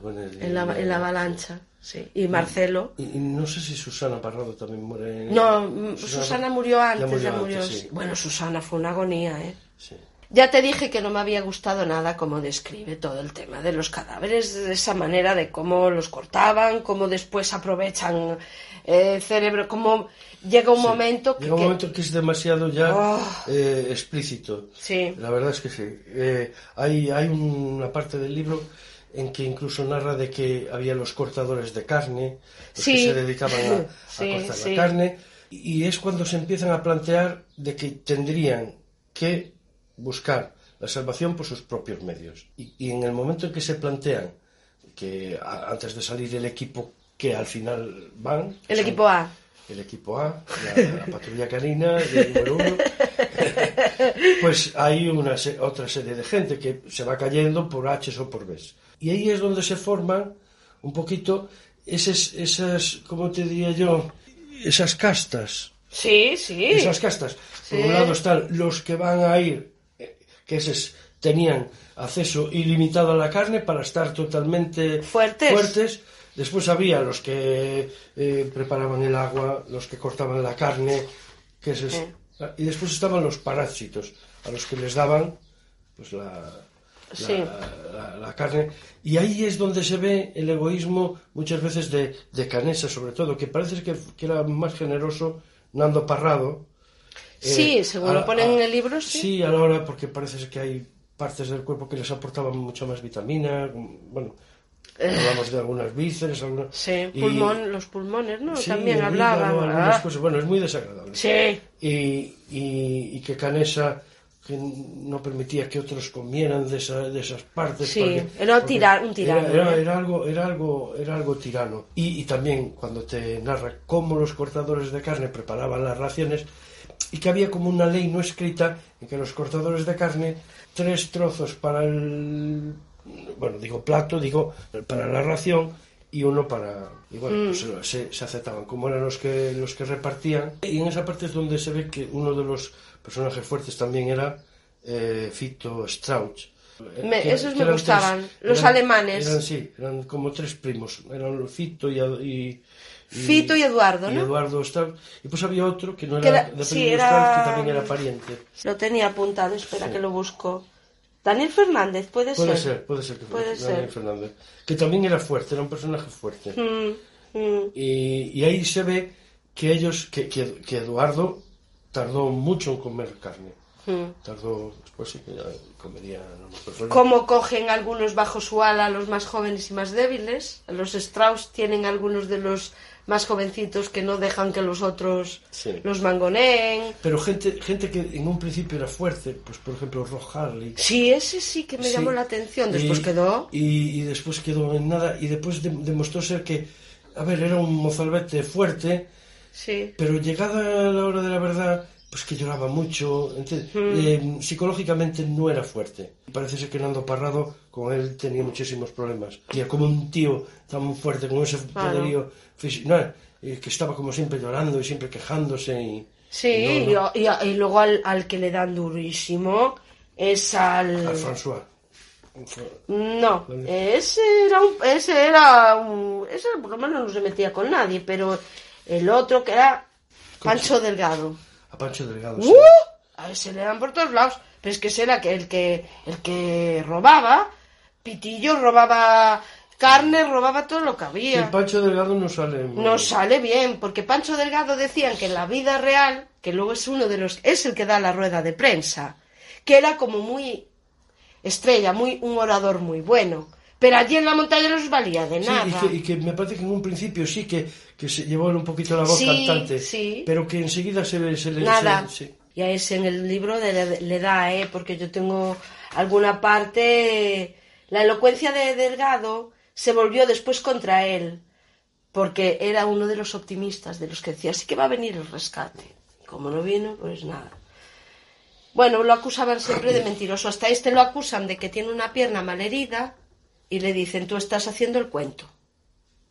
[0.00, 2.08] bueno, el- en la, en la avalancha, sí.
[2.14, 2.92] Y Marcelo.
[2.96, 5.26] Y, y no sé si Susana Parrado también muere.
[5.28, 7.60] en- No, mm, Susana murió antes, ya murió.
[7.60, 7.80] antes, sí.
[7.82, 7.88] sí.
[7.92, 9.54] Bueno, Susana fue una agonía, ¿eh?
[9.76, 9.94] Sí.
[10.30, 13.72] Ya te dije que no me había gustado nada cómo describe todo el tema de
[13.72, 18.38] los cadáveres, de esa manera de cómo los cortaban, cómo después aprovechan
[18.84, 20.08] eh, el cerebro, cómo
[20.48, 21.44] llega un momento que...
[21.44, 23.20] Llega un momento que es demasiado ya Oh.
[23.46, 24.70] eh, explícito.
[24.74, 25.14] Sí.
[25.18, 25.84] La verdad es que sí.
[26.08, 28.60] Eh, hay, hay una parte del libro
[29.14, 32.38] en que incluso narra de que había los cortadores de carne,
[32.74, 32.92] los Sí.
[32.92, 33.76] que se dedicaban a,
[34.18, 34.70] cortar sí.
[34.70, 35.18] la carne,
[35.50, 38.74] y es cuando se empiezan a plantear de que tendrían
[39.12, 39.52] que
[39.96, 42.46] buscar la salvación por sus propios medios.
[42.56, 44.32] Y, y en el momento en que se plantean
[44.94, 49.30] que a- antes de salir el equipo que al final van, El son- equipo A.
[49.68, 50.42] el equipo A,
[50.76, 52.76] la, la patrulla canina, el número uno,
[54.40, 58.44] pues hay una otra serie de gente que se va cayendo por H o por
[58.46, 58.56] B.
[59.04, 60.32] Y ahí es donde se forman
[60.80, 61.48] un poquito
[61.84, 64.10] esas, esas ¿cómo te diría yo?
[64.64, 65.72] Esas castas.
[65.90, 66.64] Sí, sí.
[66.64, 67.36] Esas castas.
[67.68, 69.58] Por un lado están los que van a ir,
[69.98, 75.52] eh, que esos tenían acceso ilimitado a la carne para estar totalmente Fuertes.
[75.52, 76.00] fuertes.
[76.34, 80.96] Después había los que eh, preparaban el agua, los que cortaban la carne,
[81.60, 82.00] que esos-
[82.56, 84.12] y después estaban los parásitos,
[84.44, 85.36] a los que les daban
[85.96, 86.50] pues la,
[87.14, 87.44] Sí.
[87.92, 88.70] la- la carne.
[89.02, 93.36] Y ahí es donde se ve el egoísmo muchas veces de, de Canesa, sobre todo,
[93.36, 95.42] que parece que, que era más generoso
[95.74, 96.66] Nando Parrado.
[97.40, 99.18] Sí, eh, según a- lo ponen en el libro, sí.
[99.18, 102.86] Sí, a la hora, porque parece que hay partes del cuerpo que les aportaban mucha
[102.86, 103.70] más vitamina.
[103.74, 104.34] Bueno,
[104.98, 106.74] hablamos de algunas vísceras, algunas...
[106.74, 108.56] Sí, y- pulmón, los pulmones, ¿no?
[108.56, 109.54] sí, También hablaban.
[109.66, 110.20] hígado, Ah, cosas.
[110.20, 111.14] Bueno, es muy desagradable.
[111.14, 111.60] Sí.
[111.80, 111.88] Y,
[112.50, 114.02] y, y que Canesa
[114.46, 117.88] que no permitía que otros comieran de, esa- de esas partes.
[117.88, 119.08] Sí, porque- era un un tirano,
[119.48, 121.86] Era, era- era algo, era, algo, era algo tirano.
[121.94, 126.44] Y, y también cuando te narra cómo los cortadores de carne preparaban las raciones
[127.10, 130.36] y que había como una ley no escrita en que los cortadores de carne,
[130.74, 132.74] tres trozos para el,
[133.38, 134.52] bueno, digo plato, digo,
[134.86, 135.70] para la ración
[136.10, 139.84] y uno para y bueno pues se, se aceptaban como eran los que los que
[139.84, 142.72] repartían y en esa parte es donde se ve que uno de los
[143.04, 144.38] personajes fuertes también era
[144.82, 146.40] eh, Fito Strauch
[147.04, 149.26] Me- Que- esos que me gustaban, los alemanes.
[149.28, 152.60] eran sí eran como tres primos eran Fito y,
[153.08, 154.22] Fito y Eduardo, y ¿no?
[154.22, 157.50] Eduardo Strauch y pues había otro que no Que era, de sí, era- Strauch que
[157.54, 160.66] también era pariente Lo tenía apuntado, espera que lo busco.
[161.22, 162.58] Daniel Fernández, puede, puede ser.
[162.58, 163.90] ser puede ser que Puede Daniel ser.
[163.90, 164.32] Fernández
[164.66, 167.70] que también era fuerte era un personaje fuerte Mm, mm.
[167.74, 169.12] Y, y ahí se ve
[169.54, 171.40] que ellos, que, que, que Eduardo
[171.94, 173.52] tardó mucho en comer carne.
[173.86, 174.22] Mm.
[174.24, 175.42] Tardó, después sí que ya
[175.78, 176.20] comería.
[176.40, 176.88] no.
[176.88, 180.62] Cómo cogen algunos bajo su ala a los más jóvenes y más débiles.
[180.68, 182.72] Los Strauss tienen algunos de los
[183.06, 185.78] más jovencitos que no dejan que los otros Sí.
[185.84, 186.94] los mangoneen.
[187.02, 190.72] Pero gente, gente que en un principio era fuerte, pues por ejemplo Rob Harley.
[190.78, 191.92] Sí, ese sí que me Sí.
[191.92, 192.72] llamó la atención.
[192.72, 193.48] Después Y- quedó.
[193.52, 195.18] Y, y después quedó en nada.
[195.20, 196.66] Y después de- demostró ser que,
[197.16, 199.08] a ver, era un mozalbete fuerte,
[199.56, 199.94] Sí.
[199.96, 203.36] pero llegada la hora de la verdad, pues que lloraba mucho.
[203.38, 206.10] enti- eh, psicológicamente no era fuerte.
[206.32, 209.38] Parece ser que Nando Parrado con él tenía muchísimos problemas.
[209.54, 212.96] Era como un tío tan fuerte, con ese poderío físico, no,
[213.42, 215.80] eh, que estaba como siempre llorando y siempre quejándose.
[215.80, 217.10] Y, Sí, y no, no.
[217.14, 219.76] Y, y- y luego al, al que le dan durísimo
[220.16, 221.06] es al.
[221.06, 221.60] Al François.
[222.88, 227.70] No, ese era un, ese era un, ese por lo menos no se metía con
[227.70, 228.36] nadie, pero
[228.86, 229.84] el otro que era
[230.42, 231.36] Pancho Delgado.
[231.70, 232.38] A Pancho Delgado.
[232.38, 232.42] ¡Uh!
[232.42, 232.52] sí.
[233.16, 236.18] A ese le dan por todos lados, pero es que ese era el que el
[236.18, 237.48] que robaba,
[238.02, 239.40] Pitillo robaba
[239.78, 241.48] carne, robaba todo lo que había.
[241.50, 242.64] Pancho Delgado no sale.
[242.64, 246.72] muy No sale bien, porque Pancho Delgado decían que en la vida real, que luego
[246.72, 249.16] es uno de los, es el que da la rueda de prensa,
[249.64, 250.66] que era como muy
[251.42, 253.48] estrella, muy un orador muy bueno.
[253.78, 255.66] Pero allí en la montaña no les valía de Sí, nada.
[255.66, 258.46] y que, y que me parece que en un principio sí que, que se llevó
[258.48, 260.22] un poquito la voz Sí, cantante, sí.
[260.26, 261.60] pero que enseguida se, ve- se le...
[261.62, 262.08] Nada.
[262.08, 262.34] se- sí.
[262.56, 264.68] Y a ese en el libro le, le da, ¿eh?
[264.70, 265.56] Porque yo tengo
[265.96, 267.56] alguna parte...
[267.88, 271.40] La elocuencia de Delgado se volvió después contra él,
[272.12, 275.16] porque era uno de los optimistas, de los que decía, sí que va a venir
[275.16, 275.82] el rescate.
[276.26, 277.50] Como no vino, pues nada.
[278.72, 280.48] Bueno, lo acusaban siempre de mentiroso.
[280.48, 283.14] Hasta este lo acusan de que tiene una pierna malherida
[283.68, 285.48] y le dicen, tú estás haciendo el cuento.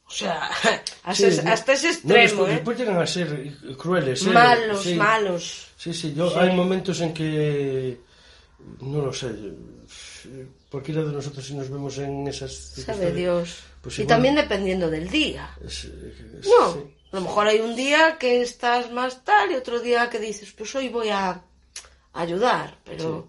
[0.07, 0.47] O sea,
[1.03, 2.53] hasta, Sí, ese- no- hasta ese no, extremo, después, ¿eh?
[2.55, 4.25] después llegan a ser crueles.
[4.25, 4.29] ¿eh?
[4.29, 4.93] Malos, Sí.
[4.95, 5.67] malos.
[5.77, 6.35] Sí, sí, yo, Sí.
[6.39, 7.99] hay momentos en que...
[8.81, 9.27] No lo sé.
[10.69, 12.53] Cualquiera de nosotros si nos vemos en esas...
[12.53, 13.59] Sabe Dios.
[13.81, 15.49] pues y igual- también dependiendo del día.
[15.65, 16.79] es- es- No, sí.
[17.11, 20.51] a lo mejor hay un día que estás más tal y otro día que dices,
[20.57, 21.41] pues hoy voy a
[22.13, 23.27] ayudar, pero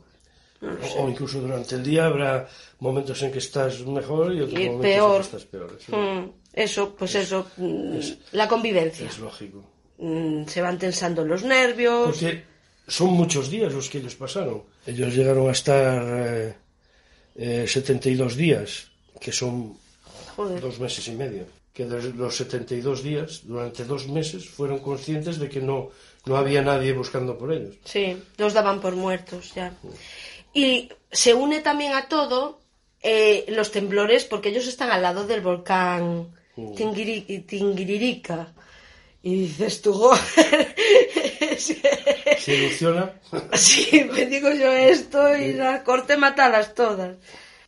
[0.61, 0.69] no.
[0.97, 2.49] O, o incluso durante el día habrá
[2.79, 5.15] momentos en que estás mejor y otros Y momentos peor.
[5.17, 5.79] en que estás peor.
[5.89, 7.99] Mm, Eso, pues eso, mm,
[8.33, 9.07] la convivencia.
[9.09, 9.65] es lógico.
[9.99, 12.07] Mm, Se van tensando los nervios.
[12.07, 12.45] Porque
[12.87, 14.63] son muchos días los que ellos pasaron.
[14.87, 16.55] Ellos llegaron a estar eh,
[17.37, 18.91] eh, 72 días,
[19.21, 19.77] que son
[20.37, 20.61] Joder.
[20.61, 21.47] dos meses y medio.
[21.73, 25.91] Que de los 72 días, durante dos meses, fueron conscientes de que no,
[26.25, 27.75] no había nadie buscando por ellos.
[27.85, 29.73] Sí, los daban por muertos ya.
[30.53, 32.61] Y se une también a todo
[33.03, 38.53] eh, los temblores porque ellos están al lado del volcán Tinguiri, Tinguiririca.
[39.23, 39.93] E dices tú,
[42.39, 43.13] Se ilusiona.
[43.55, 47.17] Sí, me digo yo esto e la corte matalas todas.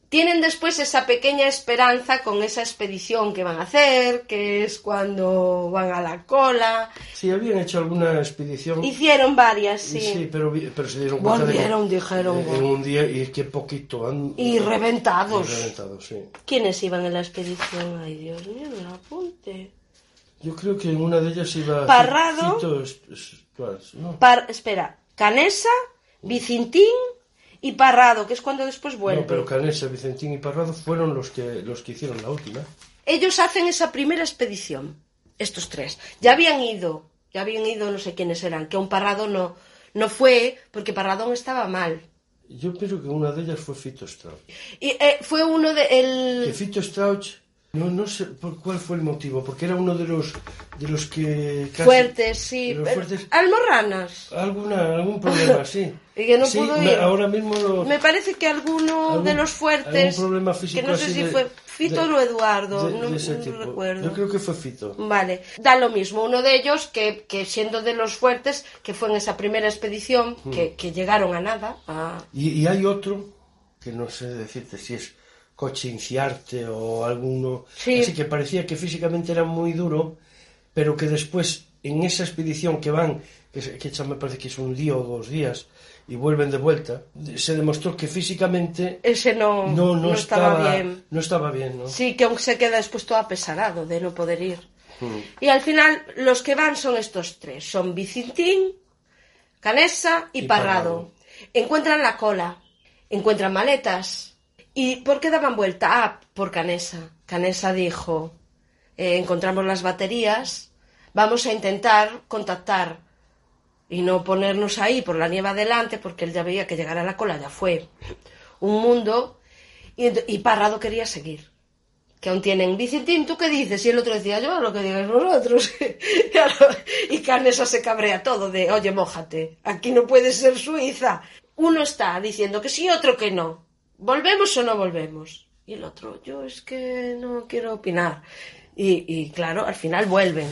[0.09, 5.69] Tienen después esa pequeña esperanza con esa expedición que van a hacer, que es cuando
[5.73, 6.91] van a la cola.
[7.13, 8.85] Sí, habían hecho alguna expedición.
[8.85, 10.29] Hicieron varias, Sí, sí.
[10.31, 14.33] pero, pero se dieron cuenta Volvieron, de dijeron, en un día y qué poquito han
[14.37, 15.49] Y reventados.
[15.51, 16.17] y reventados, sí.
[16.45, 18.01] ¿Quiénes iban en la expedición?
[18.05, 19.73] Ay, Dios mío, me apunte.
[20.43, 22.55] Yo creo que en una de ellas iba Parrado.
[22.61, 24.17] Fito Est- Estuarts, ¿no?
[24.21, 25.69] Par- espera, Canesa,
[26.23, 26.85] Vicintín
[27.61, 29.23] y Parrado, que es cuando después vuelve.
[29.23, 32.61] No, pero Canesa, Vicentín y Parrado fueron los que los que hicieron la última.
[33.05, 34.97] Ellos hacen esa primera expedición,
[35.39, 35.99] estos tres.
[36.21, 39.57] Ya habían ido, ya habían ido, no sé quiénes eran, que un Parrado no,
[39.95, 42.01] no fue porque Parradón estaba mal.
[42.49, 44.39] Yo creo que una de ellas fue Fito Strauch.
[44.79, 46.01] Y eh, fue uno de Que
[46.47, 47.27] el Fito Strauch,
[47.77, 50.33] no, no sé por cuál fue el motivo, porque era uno de los
[50.79, 53.27] de los que casi- fuertes, sí, los pero- fuertes.
[53.31, 54.33] almorranas.
[54.33, 55.93] Alguna, algún problema, sí.
[56.18, 56.95] Y que no Sí, pudo ir.
[56.99, 60.87] ahora mismo lo- Me parece que alguno algún- de los fuertes, algún problema físico que
[60.87, 64.03] no sé si de- fue Fito de- o Eduardo, de- no, no recuerdo.
[64.05, 64.95] Yo creo que fue Fito.
[64.99, 66.24] Vale, da lo mismo.
[66.24, 70.37] Uno de ellos, que, que siendo de los fuertes, que fue en esa primera expedición,
[70.43, 70.51] Hmm.
[70.53, 71.77] que, que llegaron a nada.
[71.87, 73.27] a- Y, y hay otro,
[73.79, 75.12] que no sé decirte si es
[75.57, 78.01] coche inciarte o alguno, Sí.
[78.01, 80.19] así que parecía que físicamente era muy duro,
[80.75, 84.95] pero que después en esa expedición que van, que, me parece que es un día
[84.95, 85.67] o dos días,
[86.09, 87.03] y vuelven de vuelta,
[87.37, 91.05] se demostró que físicamente Ese no, no, no, no estaba, bien.
[91.11, 91.89] No estaba bien, ¿no?
[91.89, 94.59] Sí, que aún se queda después todo apesarado de no poder ir.
[95.01, 95.19] Hmm.
[95.41, 97.69] Y al final, los que van son estos tres.
[97.69, 98.73] Son Vicintín,
[99.59, 100.67] Canesa y, Y Parrado.
[100.75, 101.11] Parrado.
[101.53, 102.57] Encuentran la cola,
[103.11, 104.36] encuentran maletas.
[104.79, 106.05] ¿Y por qué daban vuelta?
[106.05, 107.09] Ah, por Canesa.
[107.24, 108.35] Canesa dijo,
[108.99, 110.70] eh, encontramos las baterías,
[111.14, 112.99] vamos a intentar contactar
[113.89, 117.05] y no ponernos ahí por la nieve adelante, porque él ya veía que llegar a
[117.05, 117.89] la cola ya fue
[118.61, 119.41] un mundo,
[119.97, 121.51] y, Parrado quería seguir.
[122.20, 123.87] Que aún tienen Vicentín, ¿tú qué dices?
[123.87, 125.72] Y el otro decía, yo lo que digáis vosotros.
[127.09, 131.22] Y Canesa se cabrea todo de, oye, mójate, aquí no puede ser Suiza.
[131.55, 133.66] Uno está diciendo que sí, otro que no.
[133.99, 135.49] ¿Volvemos o no volvemos?
[135.67, 138.23] Y el otro, yo es que no quiero opinar.
[138.77, 140.49] Y, y claro, al final vuelven.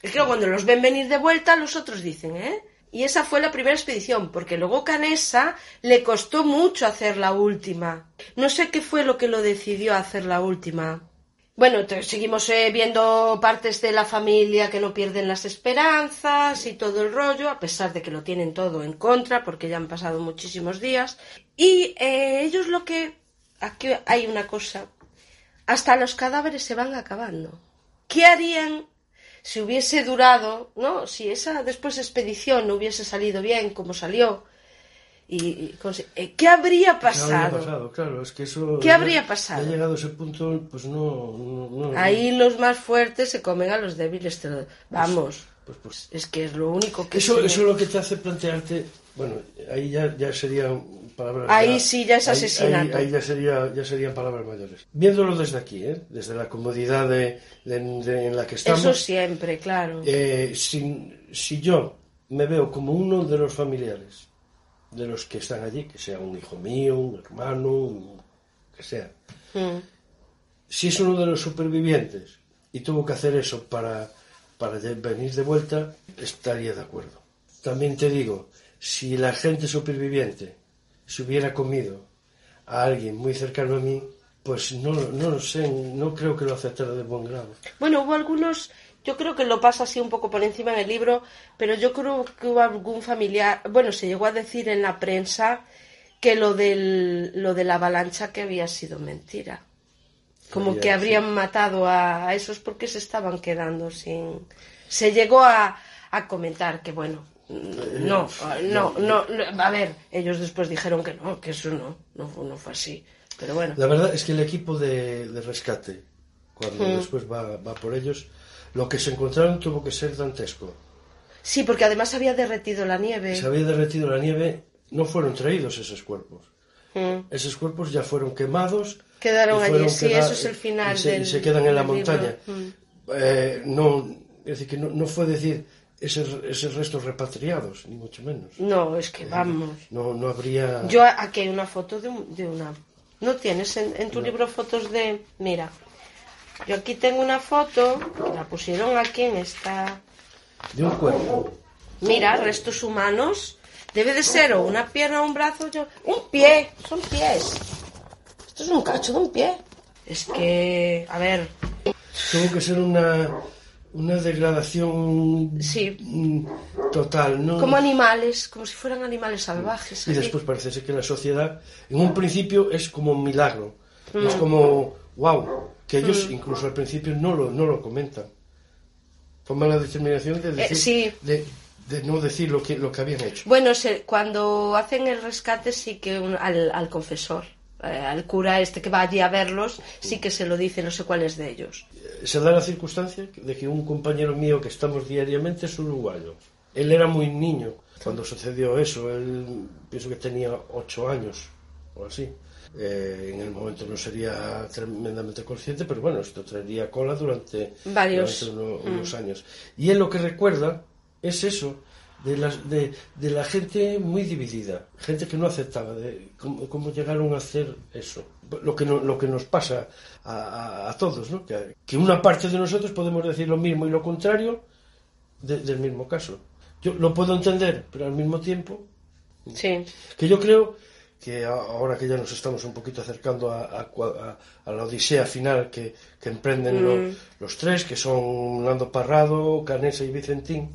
[0.00, 2.62] Es que cuando los ven venir de vuelta, los otros dicen, ¿eh?
[2.92, 8.08] Y esa fue la primera expedición, porque luego Canesa le costó mucho hacer la última.
[8.36, 11.02] No sé qué fue lo que lo decidió hacer la última.
[11.56, 17.02] Bueno, seguimos eh, viendo partes de la familia que no pierden las esperanzas y todo
[17.02, 20.18] el rollo, a pesar de que lo tienen todo en contra, porque ya han pasado
[20.18, 21.16] muchísimos días.
[21.56, 23.14] Y eh, ellos lo que
[23.60, 24.86] aquí hay una cosa.
[25.66, 27.60] Hasta los cadáveres se van acabando.
[28.08, 28.86] ¿Qué harían
[29.42, 31.06] si hubiese durado, no?
[31.06, 34.44] Si esa después expedición no hubiese salido bien como salió.
[35.36, 35.74] Y, y
[36.16, 37.58] eh, ¿Qué habría ¿Qué habría pasado?
[37.58, 37.92] pasado?
[37.92, 38.78] Claro, es que eso...
[38.80, 39.64] ¿Qué ya- habría pasado?
[39.64, 41.34] Ya llegado a ese punto, pues no...
[41.36, 44.42] no, no- Ahí los más fuertes se comen a los débiles.
[44.44, 47.18] lo- Vamos, Pues, pues, es que es lo único que...
[47.18, 48.84] eso, me- eso es lo que te hace plantearte...
[49.16, 49.34] Bueno,
[49.72, 50.82] ahí ya, ya serían
[51.16, 51.46] palabras...
[51.48, 52.96] Ahí sí ya es ahí- asesinato.
[52.98, 54.86] Ahí, ahí ya, sería, ya serían palabras mayores.
[54.92, 56.02] Viéndolo desde aquí, ¿eh?
[56.08, 58.80] Desde la comodidad de, de- de- en la que estamos...
[58.80, 60.02] Eso siempre, claro.
[60.04, 61.96] Eh, si, si yo
[62.30, 64.28] me veo como uno de los familiares
[64.94, 68.20] de los que están allí, que sea un hijo mío, un hermano, un-
[68.76, 69.10] que sea,
[69.54, 69.78] Mm.
[70.68, 72.38] si es uno de los supervivientes
[72.72, 74.10] y tuvo que hacer eso para,
[74.58, 77.22] para venir de vuelta, estaría de acuerdo.
[77.62, 80.56] También te digo, si la gente superviviente
[81.06, 82.00] se hubiera comido
[82.66, 84.02] a alguien muy cercano a mí,
[84.42, 87.48] pues no, no lo sé, no creo que lo aceptara de buen grado.
[87.80, 88.70] Bueno, hubo algunos,
[89.04, 91.22] yo creo que lo pasa así un poco por encima en el libro,
[91.56, 95.60] pero yo creo que hubo algún familiar, bueno, se llegó a decir en la prensa
[96.20, 99.60] que lo del lo de la avalancha que había sido mentira.
[100.50, 104.40] Como Había, que habrían matado a, a esos porque se estaban quedando sin...
[104.88, 105.76] Se llegó a,
[106.10, 108.28] a comentar que, bueno, no,
[108.62, 112.44] no, no, no, a ver, ellos después dijeron que no, que eso no, no, fue-
[112.44, 113.04] no fue así.
[113.38, 116.02] Pero bueno, La verdad es que el equipo de, de rescate,
[116.54, 116.96] cuando Mm.
[116.98, 118.26] después va, va por ellos,
[118.74, 120.72] lo que se encontraron tuvo que ser dantesco.
[121.42, 123.36] sí, porque además había derretido la nieve.
[123.36, 126.42] Se había derretido la nieve, no fueron traídos esos cuerpos.
[126.94, 127.26] Mm.
[127.30, 128.98] Esos cuerpos ya fueron quemados.
[129.20, 131.66] Quedaron y allí, fueron sí, eso es el final y se, y del- se quedan
[131.66, 132.36] en la montaña.
[132.46, 132.62] Mm.
[133.14, 134.08] Eh, no,
[134.44, 135.64] es decir, que no, no fue decir
[136.00, 138.58] esos, esos restos repatriados, ni mucho menos.
[138.58, 139.70] No, es que vamos.
[139.90, 140.86] No, no habría...
[140.88, 142.72] Yo aquí hay una foto de, un- de una.
[143.20, 145.22] ¿No tienes en, en tu libro fotos de.?
[145.38, 145.70] Mira.
[146.66, 150.00] Yo aquí tengo una foto, que la pusieron aquí en esta.
[150.72, 151.52] De un cuerpo.
[152.00, 153.58] Mira, restos humanos.
[153.92, 155.68] Debe de ser o una pierna o un brazo.
[155.68, 155.86] Yo...
[156.04, 157.54] Un pie, son pies.
[158.48, 159.56] Esto es un cacho de un pie.
[160.06, 161.06] Es que.
[161.08, 161.48] A ver.
[162.32, 163.30] Tuvo que ser una,
[163.92, 165.96] una degradación Sí.
[166.00, 166.46] mm,
[166.92, 167.60] total, ¿no?
[167.60, 170.06] Como animales, como si fueran animales salvajes.
[170.08, 170.20] Y así.
[170.20, 173.76] después parece ser que la sociedad, en un principio, es como un milagro.
[174.12, 174.26] Mm.
[174.26, 175.70] Es como, wow,
[176.00, 178.26] que ellos incluso al principio no lo, no lo comentan.
[179.46, 181.12] Toman la determinación de, decir, Eh, sí.
[181.22, 181.44] de,
[181.88, 183.42] de no decir lo que, lo que habían hecho.
[183.46, 187.44] Bueno, se- cuando hacen el rescate sí que un- al, al confesor,
[187.82, 190.90] eh, al cura este que va allí a verlos, sí que se lo dice, no
[190.90, 191.86] sé cuál es de ellos.
[192.24, 196.34] Se da la circunstancia de que un compañero mío que estamos diariamente es uruguayo.
[196.74, 199.10] Él era muy niño cuando sucedió eso.
[199.14, 201.48] Él pienso que tenía ocho años
[201.94, 202.30] o así.
[202.76, 208.40] Eh, en el momento no sería tremendamente consciente, pero bueno, esto traería cola durante, Varios.
[208.40, 209.44] durante uno- unos años.
[209.76, 210.82] Y él lo que recuerda
[211.22, 211.76] es eso,
[212.24, 216.90] de, las, de, de la gente muy dividida, gente que no aceptaba, de cómo, cómo
[216.92, 218.24] llegaron a hacer eso.
[218.62, 219.88] Lo que, no- lo que nos pasa
[220.24, 220.34] a,
[220.86, 221.46] a- a todos, ¿no?
[221.46, 224.64] que, que una parte de nosotros podemos decir lo mismo y lo contrario
[225.42, 226.40] de- del mismo caso.
[226.82, 228.82] Yo lo puedo entender, pero al mismo tiempo
[229.54, 229.84] Sí.
[230.18, 230.76] que yo creo
[231.24, 233.88] que ahora que ya nos estamos un poquito acercando a, a
[234.66, 240.04] a- la odisea final que, que emprenden lo- los tres, que son Nando Parrado, Canesa
[240.04, 240.68] y Vicentín,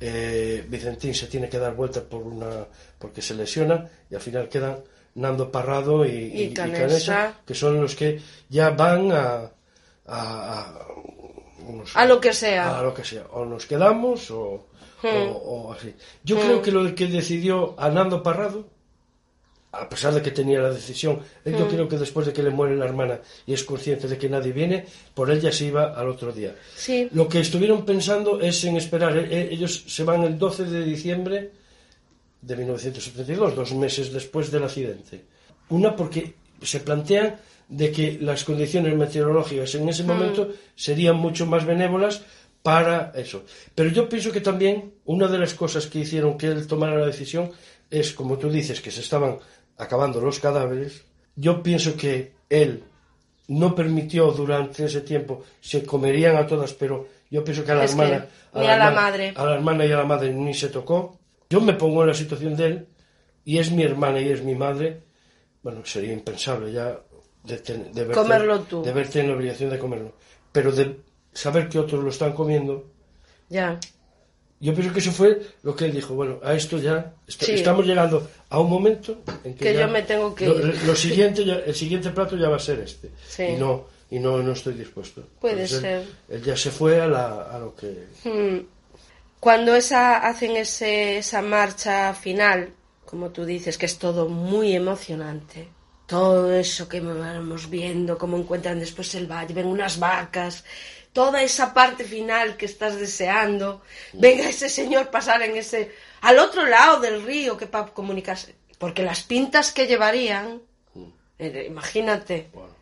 [0.00, 2.66] eh, Vicentín se tiene que dar vuelta por una
[2.98, 4.78] porque se lesiona y al final quedan
[5.14, 6.80] Nando Parrado y, y- y Canesa.
[6.80, 9.50] Canesa, que son los que ya van a,
[10.06, 10.78] a,
[11.66, 12.78] unos- A lo que sea.
[12.78, 13.26] a lo que sea.
[13.32, 14.66] O nos quedamos o,
[15.02, 15.06] Hmm.
[15.30, 15.94] o- o así.
[16.24, 18.66] Yo creo que lo que decidió a Nando Parrado,
[19.72, 22.50] a pesar de que tenía la decisión, él yo creo que después de que le
[22.50, 25.92] muere la hermana y es consciente de que nadie viene, por él ya se iba
[25.94, 26.54] al otro día.
[26.74, 27.08] Sí.
[27.12, 29.16] Lo que estuvieron pensando es en esperar.
[29.18, 31.50] E- e- Ellos se van el 12 de diciembre
[32.40, 35.24] de 1972, dos meses después del accidente.
[35.68, 37.36] Una porque se plantean
[37.68, 42.22] de que las condiciones meteorológicas en ese momento serían mucho más benévolas
[42.62, 43.44] para eso.
[43.74, 47.06] Pero yo pienso que también una de las cosas que hicieron que él tomara la
[47.06, 47.50] decisión
[47.90, 49.38] es, como tú dices, que se estaban
[49.78, 51.04] acabando los cadáveres.
[51.36, 52.84] Yo pienso que él
[53.48, 57.84] no permitió durante ese tiempo, se comerían a todas, pero yo pienso que a la
[57.84, 59.32] Es hermana, a la hermana- madre.
[59.34, 61.18] a la hermana y a la madre ni se tocó.
[61.48, 62.86] Yo me pongo en la situación de él,
[63.44, 65.02] y es mi hermana y es mi madre,
[65.62, 66.98] bueno, sería impensable ya
[67.44, 68.82] de, ten- de verte, Comerlo tú.
[68.82, 70.12] de verte en la obligación de comerlo.
[70.52, 71.00] Pero de
[71.32, 72.90] saber que otros lo están comiendo,
[73.48, 73.78] Ya.
[74.60, 76.14] Yo pienso que eso fue lo que él dijo.
[76.14, 77.52] Bueno, a esto ya Sí.
[77.52, 80.82] estamos llegando a un momento en que, Que ya yo me tengo que lo, ir.
[80.84, 83.10] lo siguiente, ya- el siguiente plato ya va a ser este.
[83.28, 83.44] Sí.
[83.44, 85.22] Y no, y no, no estoy dispuesto.
[85.40, 85.92] Puede Entonces, ser.
[86.00, 88.06] Él, él ya se fue a, la, a lo que.
[88.24, 88.66] Mm.
[89.40, 92.70] Cuando esa, hacen ese, esa marcha final,
[93.04, 95.68] como tú dices, que es todo muy emocionante,
[96.06, 100.64] todo eso que vamos viendo, cómo encuentran después el valle, ven unas vacas,
[101.12, 103.82] toda esa parte final que estás deseando,
[104.12, 105.90] venga ese señor pasar en ese,
[106.20, 110.60] al otro lado del río que para comunicarse, porque las pintas que llevarían,
[111.38, 112.74] eh, imagínate, Bueno,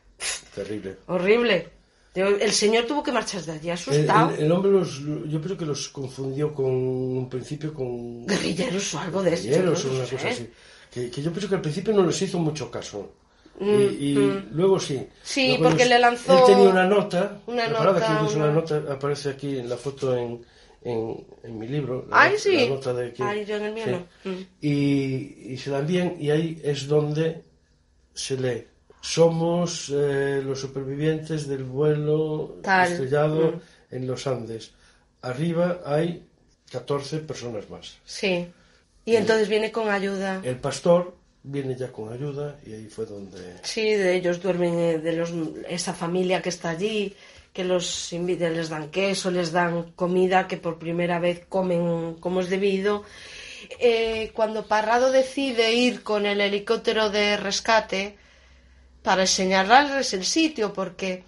[0.55, 0.97] terrible.
[1.07, 1.71] horrible.
[2.15, 4.35] El señor tuvo que marchar de allí asustado.
[4.35, 8.99] el- el hombre los, yo creo que los confundió con un principio con guerrilleros o
[9.01, 9.49] algo de esto.
[9.49, 10.51] guerrilleros o una cosa así.
[10.91, 13.13] Que, que yo pienso que al principio no les hizo mucho caso.
[13.59, 15.07] Mm, y y luego sí.
[15.23, 17.41] Sí, porque le lanzó Él tenía una nota.
[17.47, 20.45] una nota, que incluso una- la nota aparece aquí en la foto en,
[20.83, 22.07] en, en mi libro.
[22.11, 22.57] La, Ay, nota- sí.
[22.57, 23.91] la nota de que- Ay, yo en el mío sí.
[23.91, 24.31] no.
[24.33, 24.47] Mm.
[24.61, 27.43] Y, y se dan bien, y ahí es donde
[28.13, 28.67] se lee.
[29.01, 32.91] Somos eh, los supervivientes del vuelo Tal.
[32.93, 33.95] estrellado Mm.
[33.95, 34.73] en los Andes.
[35.23, 36.25] Arriba hay
[36.71, 37.97] 14 personas más.
[38.05, 38.47] Sí.
[39.05, 40.41] Y entonces viene con ayuda.
[40.45, 41.16] El pastor
[41.47, 43.59] viene ya con ayuda y ahí fue donde...
[43.63, 45.33] Sí, de ellos duermen, eh, de los,
[45.69, 47.15] esa familia que está allí,
[47.53, 52.41] que los invita, les dan queso, les dan comida, que por primera vez comen como
[52.41, 53.05] es debido.
[53.79, 58.17] Eh, cuando Parrado decide ir con el helicóptero de rescate
[59.03, 61.25] para señalarles el sitio, porque...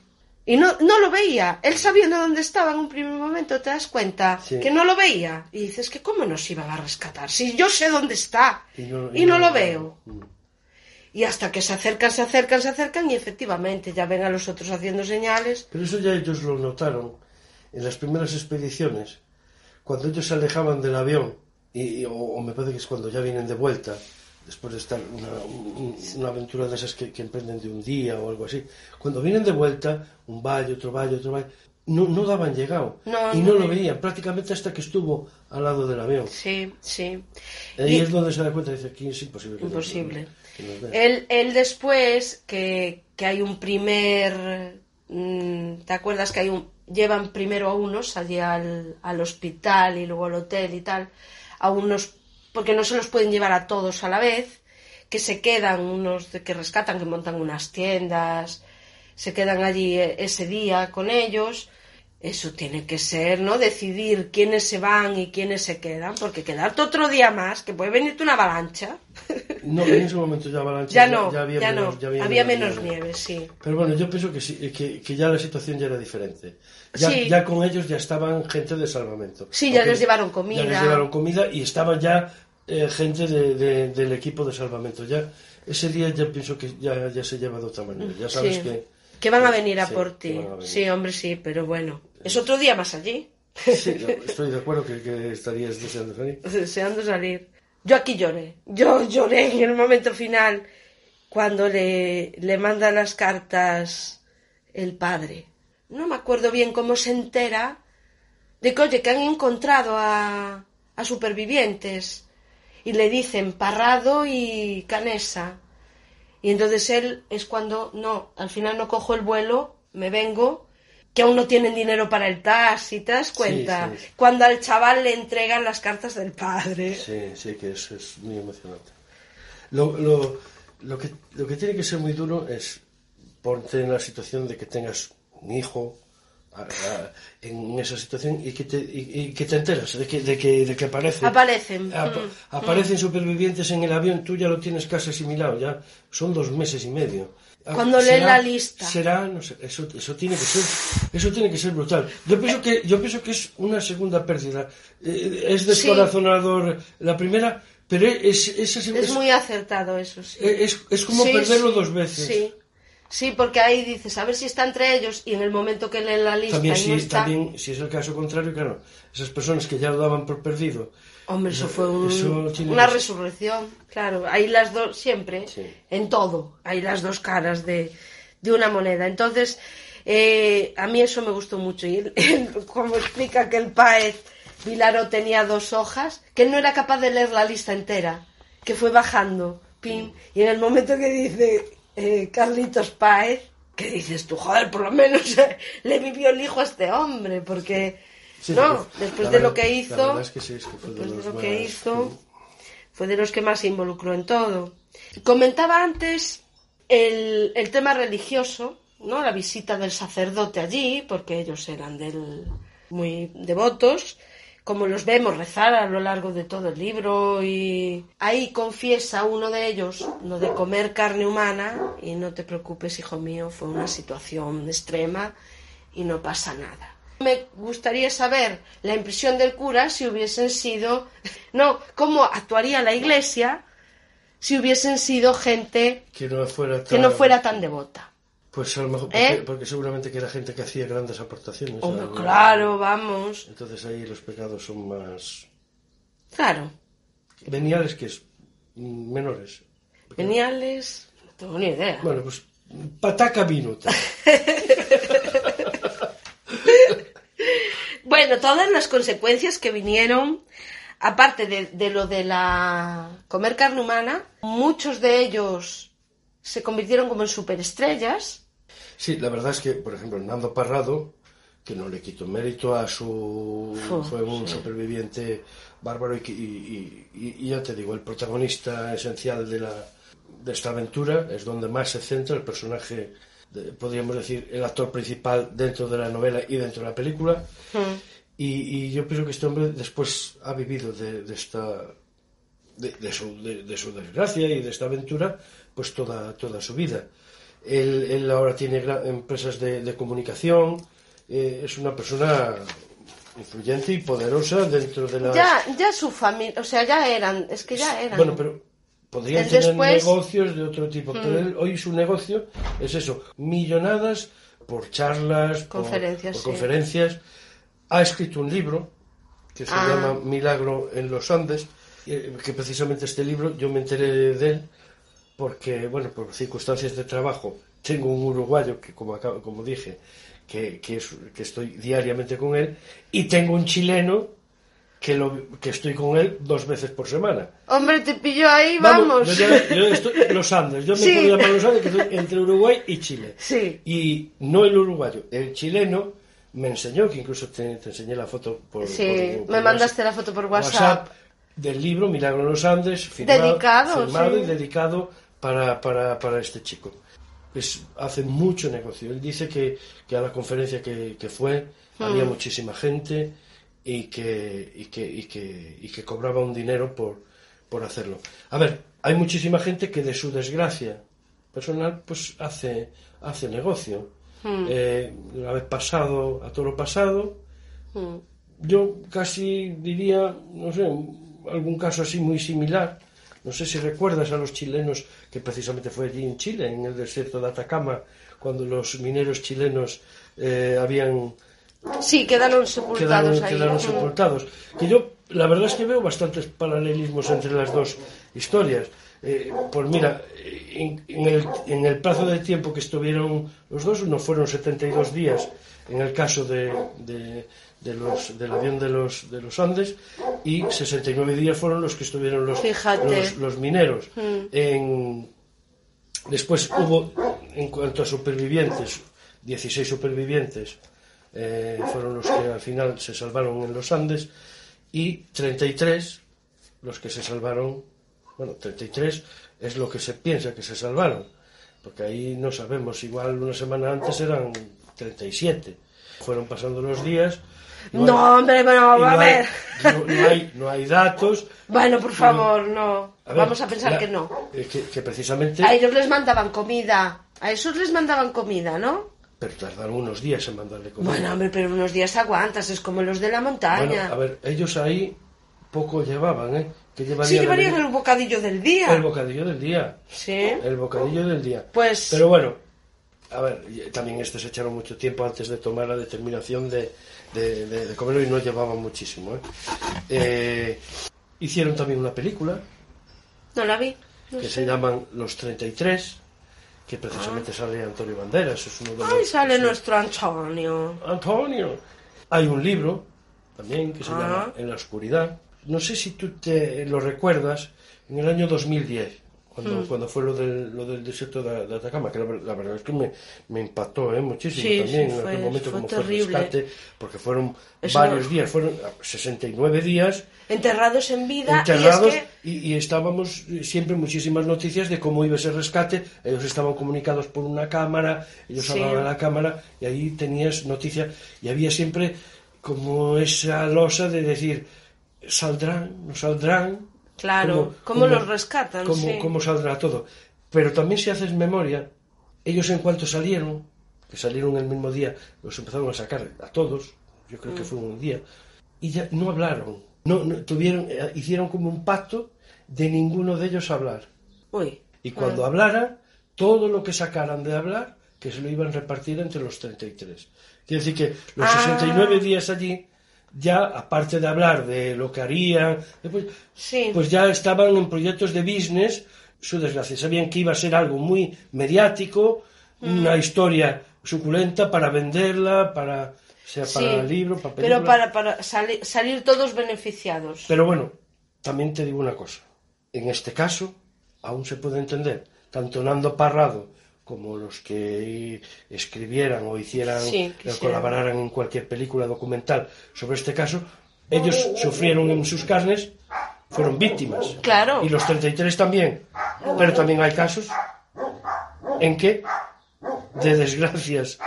[0.51, 1.61] Y no, no lo veía.
[1.63, 4.59] Él sabiendo dónde estaba en un primer momento, te das cuenta Sí.
[4.61, 5.45] que no lo veía.
[5.53, 7.31] Y dices que cómo nos iban a rescatar.
[7.31, 9.99] Si yo sé dónde está Y no, y no lo veo.
[10.07, 10.21] Mm.
[11.13, 14.49] Y hasta que se acercan, se acercan, se acercan y efectivamente ya ven a los
[14.49, 15.67] otros haciendo señales.
[15.71, 17.17] Pero eso ya ellos lo notaron
[17.73, 19.19] en las primeras expediciones,
[19.85, 21.35] cuando ellos se alejaban del avión,
[21.75, 23.95] y, y- o, o me parece que es cuando ya vienen de vuelta,
[24.49, 28.19] después de estar una, un- una aventura de esas que, que emprenden de un día
[28.19, 28.65] o algo así.
[28.99, 29.91] Cuando vienen de vuelta,
[30.27, 31.47] un valle, otro valle, otro valle,
[31.87, 33.01] no, no daban llegado.
[33.05, 36.27] No, y no no lo ve- veían, prácticamente hasta que estuvo al lado del avión.
[36.29, 37.23] Sí, sí.
[37.79, 39.59] Ahí Y- es donde se da cuenta dice, aquí es imposible.
[39.59, 40.29] que nos- Imposible.
[40.57, 40.95] que nos vean".
[40.95, 44.81] Él, él después, que, que hay un primer...
[45.09, 46.69] mm, ¿Te acuerdas que hay un...
[46.93, 51.09] Llevan primero a unos allí al, al hospital y luego al hotel y tal,
[51.59, 52.15] a unos...
[52.53, 54.61] Porque no se los pueden llevar a todos a la vez,
[55.09, 58.63] que se quedan unos que rescatan, que montan unas tiendas,
[59.15, 61.71] se quedan allí eh, ese día con ellos.
[62.21, 63.59] Eso tiene que ser, ¿no?
[63.59, 67.93] Decidir quiénes se van y quiénes se quedan, porque quedarte otro día más, que puede
[67.93, 68.99] venirte una avalancha.
[69.63, 72.83] No, en ese momento ya avalancha, Ya no, ya, había no, menos- ya había, menos
[72.83, 73.47] nieve, sí.
[73.63, 76.57] Pero bueno, yo pienso que, sí, que, que ya la situación ya era diferente.
[76.95, 77.29] Ya, Sí.
[77.29, 79.47] ya con ellos ya estaban gente de salvamento.
[79.51, 80.63] Sí, ya les llevaron comida.
[80.65, 82.33] Ya les llevaron comida y estaba ya
[82.67, 85.05] eh, gente de- de- del equipo de salvamento.
[85.05, 85.31] Ya
[85.67, 88.11] ese día ya pienso que ya, ya se lleva de otra manera.
[88.19, 88.63] Ya sabes Sí.
[88.63, 88.87] que...
[89.21, 90.41] Que van a venir a Sí, por ti.
[90.61, 92.01] Sí, hombre, sí, pero bueno.
[92.25, 93.31] Es otro día más allí.
[93.55, 96.41] Sí, no, estoy de acuerdo que, que estarías deseando salir.
[96.43, 97.49] Deseando salir.
[97.85, 98.57] Yo aquí lloré.
[98.67, 100.65] Yo lloré en el momento final
[101.29, 104.23] cuando le, le manda las cartas
[104.73, 105.47] el padre.
[105.89, 107.79] No me acuerdo bien cómo se entera
[108.61, 110.65] de que, oye, que han encontrado a,
[110.97, 112.27] a supervivientes.
[112.85, 115.59] Y le dicen Parrado y Canesa.
[116.43, 120.68] Y entonces él es cuando, no, al final no cojo el vuelo, me vengo,
[121.19, 123.91] que aún no tienen dinero para el taxi, ¿te das cuenta?
[123.99, 124.07] sí.
[124.15, 126.95] Cuando al chaval le entregan las cartas del padre.
[126.95, 128.93] Sí, sí, que es, es muy emocionante.
[129.73, 130.41] Lo, lo,
[130.83, 132.81] lo, que, lo que tiene que ser muy duro es
[133.43, 135.11] ponte en la situación de que tengas
[135.43, 135.99] un hijo
[136.55, 137.13] a- a-
[137.43, 140.65] en esa situación y que te, y, y que te enteras de que, de que,
[140.67, 141.27] de que aparece.
[141.27, 141.93] Aparecen.
[141.95, 146.33] Ap- Mm, aparecen supervivientes en el avión, tú ya lo tienes casi asimilado, ya son
[146.33, 147.35] dos meses y medio.
[147.69, 148.87] Ah, Cuando leen la lista.
[148.87, 150.63] Será, no sé, eso, eso tiene que ser,
[151.13, 152.09] eso tiene que ser brutal.
[152.25, 154.71] Yo pienso que, yo pienso que es una segunda pérdida.
[155.05, 160.39] Eh, es descorazonador la primera, pero es, es, es, Es muy acertado eso, sí.
[160.41, 162.27] es, es como Sí, perderlo sí, dos veces.
[162.27, 162.55] Sí.
[163.11, 166.03] Sí, porque ahí dices, a ver si está entre ellos y en el momento que
[166.03, 167.19] leen la lista También, y si, no está...
[167.25, 168.81] también, si es el caso contrario, claro,
[169.15, 170.93] esas personas que ya lo daban por perdido,
[171.29, 174.25] Hombre, eso fue un- Eso una resurrección, claro.
[174.29, 175.67] Hay las dos, siempre, Sí.
[175.91, 177.93] en todo, hay las dos caras de,
[178.41, 179.07] de una moneda.
[179.07, 179.59] Entonces,
[180.07, 181.87] eh, a mí eso me gustó mucho.
[181.87, 184.17] Y él- él, como explica que el Paez
[184.65, 188.27] Vilaro tenía dos hojas, que él no era capaz de leer la lista entera,
[188.65, 193.43] que fue bajando, pin, y en el momento que dice eh, Carlitos Paez,
[193.77, 195.37] que dices tú, joder, por lo menos
[195.85, 198.01] le vivió el hijo a este hombre, porque
[198.41, 198.87] Sí, ¿no?
[198.99, 201.11] Después de lo que hizo, La verdad es que sí, es que fue de después
[201.11, 202.19] de los lo más- que hizo,
[202.93, 204.73] fue de los que más se involucró en todo.
[205.25, 206.43] Comentaba antes
[206.89, 209.23] el, el tema religioso, ¿no?
[209.23, 212.45] La visita del sacerdote allí, porque ellos eran del,
[212.91, 214.19] muy devotos,
[214.65, 219.51] como los vemos rezar a lo largo de todo el libro y ahí confiesa uno
[219.51, 223.89] de ellos lo de comer carne humana y no te preocupes hijo mío fue una
[223.89, 225.35] situación extrema
[225.95, 231.09] y no pasa nada me gustaría saber la impresión del cura si hubiesen sido
[231.53, 233.65] no cómo actuaría la iglesia
[234.41, 238.13] si hubiesen sido gente Que no fuera que no fuera tan devota
[238.53, 239.43] Pues a lo mejor, porque, ¿Eh?
[239.45, 241.83] porque seguramente que era gente que hacía grandes aportaciones.
[241.83, 245.47] Hombre, claro vamos Entonces ahí los pecados son más
[246.35, 246.71] claro
[247.47, 248.23] veniales que es
[248.77, 249.63] menores.
[250.17, 252.43] veniales no tengo ni idea Bueno, pues
[253.01, 253.91] pataca minuta.
[258.19, 260.41] Bueno, todas las consecuencias que vinieron,
[260.99, 265.93] aparte de, de lo de la comer carne humana, muchos de ellos
[266.43, 268.45] se convirtieron como en superestrellas.
[268.97, 271.15] Sí, la verdad es que, por ejemplo, Nando Parrado,
[271.65, 273.79] que no le quito mérito a su...
[273.89, 275.45] Fu, fue un superviviente
[275.81, 279.73] bárbaro y, y- y- y ya te digo, el protagonista esencial de, la,
[280.43, 283.15] de esta aventura es donde más se centra el personaje,
[283.79, 287.45] podríamos decir, el actor principal dentro de la novela y dentro de la película.
[288.37, 288.47] Y,
[288.87, 291.83] y yo pienso que este hombre después ha vivido de, de esta
[292.77, 295.37] de, de su, de- su desgracia y de esta aventura
[295.75, 297.05] pues toda, toda su vida.
[297.67, 300.81] Él, él ahora tiene gra- empresas de, de comunicación,
[301.29, 302.55] eh, es una persona
[303.37, 305.33] influyente y poderosa dentro de la...
[305.35, 308.17] Ya, ya su familia, o sea, ya eran, es que ya eran.
[308.17, 308.63] Bueno, pero
[309.11, 310.07] podrían El tener después- Mm.
[310.07, 312.47] negocios de otro tipo, pero él, hoy su negocio
[312.81, 314.29] es eso, millonadas
[314.67, 316.51] por charlas, por- Conferencias, por sí.
[316.51, 317.19] conferencias.
[317.91, 318.91] Ha escrito un libro
[319.55, 319.87] que se Ah.
[319.89, 321.67] llama Milagro en los Andes,
[322.07, 324.63] eh, que precisamente este libro yo me enteré de él
[325.37, 329.99] porque, bueno, por circunstancias de trabajo, tengo un uruguayo que, como, acabo- como dije,
[330.47, 332.77] que, que, es- que estoy diariamente con él,
[333.13, 334.29] y tengo un chileno
[335.01, 337.49] que, lo, que estoy con él dos veces por semana.
[337.69, 339.37] Hombre, te pilló ahí, vamos.
[339.37, 341.15] yo, yo estoy los Andes, yo me Sí.
[341.15, 343.35] puedo llamar los Andes, que estoy entre Uruguay y Chile.
[343.39, 343.81] Sí.
[343.85, 346.13] Y no el uruguayo, el chileno
[346.55, 350.03] me enseñó, que incluso te, te enseñé la foto por, Sí, por- por me mandaste
[350.03, 351.09] la foto por WhatsApp.
[351.55, 354.41] del libro Milagro en los Andes, firmado, Dedicado, firmado sí.
[354.43, 356.93] y dedicado para, para, para este chico.
[357.55, 359.11] Es, hace mucho negocio.
[359.11, 359.79] Él dice que,
[360.09, 361.67] que a la conferencia que, que fue
[361.99, 362.29] había Hmm.
[362.29, 363.33] muchísima gente
[363.85, 367.23] y que, y que, y que, y que cobraba un dinero por,
[367.69, 368.19] por hacerlo.
[368.51, 371.03] A ver, hay muchísima gente que de su desgracia
[371.53, 374.11] personal pues hace, hace negocio.
[374.43, 374.67] Hmm.
[374.69, 377.49] Eh, vez pasado, a toro pasado,
[377.95, 378.17] Mm.
[378.61, 380.85] yo casi diría, no sé,
[381.51, 382.99] algún caso así muy similar.
[383.45, 386.97] No sé si recuerdas a los chilenos, que precisamente fue allí en Chile, en el
[386.97, 388.03] desierto de Atacama,
[388.39, 390.01] cuando los mineros chilenos
[390.37, 391.35] eh, habían
[392.01, 392.99] Sí, quedaron sepultados
[393.39, 393.55] quedaron, ahí.
[393.55, 393.81] quedaron Mm.
[393.81, 394.47] sepultados.
[394.79, 397.97] Que yo, la verdad es que veo bastantes paralelismos entre las dos
[398.35, 398.87] historias.
[399.23, 400.23] Eh, pues mira,
[400.73, 405.13] en, en el, en el plazo de tiempo que estuvieron los dos, uno fueron 72
[405.13, 405.49] días
[405.89, 407.47] en el caso de, de-
[407.81, 409.95] de los, del avión de los, de los Andes
[410.45, 412.59] y 69 días fueron los que estuvieron los,
[413.05, 414.09] los, los mineros.
[414.53, 415.29] En,
[416.29, 417.13] Después hubo,
[417.55, 419.01] en cuanto a supervivientes,
[419.43, 420.77] 16 supervivientes
[421.35, 424.29] eh, fueron los que al final se salvaron en los Andes
[424.93, 426.21] y 33
[426.83, 427.83] los que se salvaron,
[428.37, 429.23] bueno, 33
[429.61, 431.27] es lo que se piensa que se salvaron,
[431.83, 434.53] porque ahí no sabemos, igual una semana antes eran
[434.97, 435.77] 37.
[436.21, 437.41] Fueron pasando los días.
[437.93, 438.03] No,
[438.35, 439.47] hay- hombre, bueno, y a no hay- ver.
[439.85, 441.47] no- no hay, no hay datos.
[441.69, 443.15] Bueno, por favor, no.
[443.25, 444.51] A ver, Vamos a pensar la- que no.
[444.53, 445.63] eh, Que, que precisamente.
[445.63, 447.21] A ellos les mandaban comida.
[447.41, 449.11] A esos les mandaban comida, ¿no?
[449.39, 451.13] Pero tardaron unos días en mandarle comida.
[451.13, 454.09] Bueno, hombre, pero unos días aguantas, es como los de la Bueno, montaña.
[454.09, 455.17] a ver, ellos ahí
[455.71, 456.67] poco llevaban, ¿eh?
[456.97, 458.93] Que llevarían sí, llevarían el, el bocadillo del día.
[458.95, 459.99] el bocadillo del día.
[460.09, 460.33] Sí.
[460.33, 461.65] El bocadillo del día.
[461.73, 462.55] Pues- Pero bueno,
[463.31, 466.91] a ver, y- también estos echaron mucho tiempo antes de tomar la determinación de,
[467.35, 469.41] de, de- de comerlo y no llevaban muchísimo, ¿eh?
[470.09, 470.79] Eh,
[471.41, 472.59] Hicieron también una película
[473.55, 473.95] No la vi.
[474.33, 474.51] No que sé.
[474.55, 476.17] se llaman Los 33,
[476.89, 479.13] que precisamente sale Antonio Banderas, es uno de los...
[479.13, 479.63] Ay, sale sí.
[479.63, 480.95] nuestro Antonio.
[481.07, 481.77] Antonio.
[482.31, 483.05] Hay un libro
[483.57, 484.19] también que se Ah.
[484.19, 485.39] llama En la oscuridad.
[485.67, 487.69] No sé si tú te lo recuerdas,
[488.09, 489.19] en el año 2010,
[489.51, 492.77] cuando, cuando fue lo del, lo del desierto de, de Atacama, que la, la verdad
[492.77, 493.13] es que me,
[493.49, 494.21] me impactó ¿eh?
[494.23, 496.23] muchísimo Sí, también sí, en fue- aquel momento fue como terrible.
[496.25, 498.73] fue el rescate, porque fueron Eso- varios días, fueron
[499.03, 504.47] 69 días Enterrados en vida enterrados y es que y, y estábamos eh, siempre muchísimas
[504.47, 508.73] noticias de cómo iba ese rescate, ellos estaban comunicados por una cámara, ellos Sí.
[508.73, 512.15] hablaban a la cámara y ahí tenías noticias y había siempre
[512.61, 514.67] como esa losa de decir
[515.27, 516.87] saldrán, no saldrán,
[517.17, 518.87] Claro, ¿cómo los rescatan?
[518.87, 519.19] cómo, Sí.
[519.21, 520.07] cómo saldrá todo.
[520.51, 521.91] Pero también si haces memoria,
[522.45, 523.65] ellos en cuanto salieron,
[524.09, 526.95] que salieron el mismo día, los empezaron a sacar a todos,
[527.29, 528.21] yo creo que fue un día,
[528.81, 532.31] y ya no hablaron, no, no- tuvieron, eh, hicieron como un pacto
[532.67, 534.03] de ninguno de ellos hablar.
[534.51, 534.81] Uy.
[535.03, 535.99] Y cuando hablaran,
[536.35, 540.29] todo lo que sacaran de hablar, que se lo iban a repartir entre los 33.
[540.67, 541.63] Quiere decir que los Ah.
[541.65, 542.87] 69 días allí,
[543.33, 546.91] ya aparte de hablar de lo que harían, después, Sí.
[546.93, 549.05] pues ya estaban en proyectos de business,
[549.41, 549.97] su desgracia.
[549.97, 552.43] Sabían que iba a ser algo muy mediático,
[552.81, 552.99] Mm.
[553.01, 556.15] una historia suculenta para venderla, para
[556.49, 557.77] sea para Sí, libro, para película.
[557.77, 560.47] Pero para, para sali- salir todos beneficiados.
[560.49, 560.93] Pero bueno,
[561.43, 562.41] también te digo una cosa.
[562.93, 563.75] En este caso,
[564.23, 566.71] aún se puede entender, tanto Nando Parrado
[567.05, 568.41] como los que
[568.71, 573.61] escribieran o hicieran, Sí, o colaboraran en cualquier película documental sobre este caso,
[574.11, 575.93] ellos sufrieron en sus carnes,
[576.51, 577.37] fueron víctimas.
[577.43, 577.83] Claro.
[577.85, 579.03] Y los 33 también.
[579.59, 580.49] Pero también hay casos
[581.81, 582.23] en que,
[583.23, 584.19] de desgracias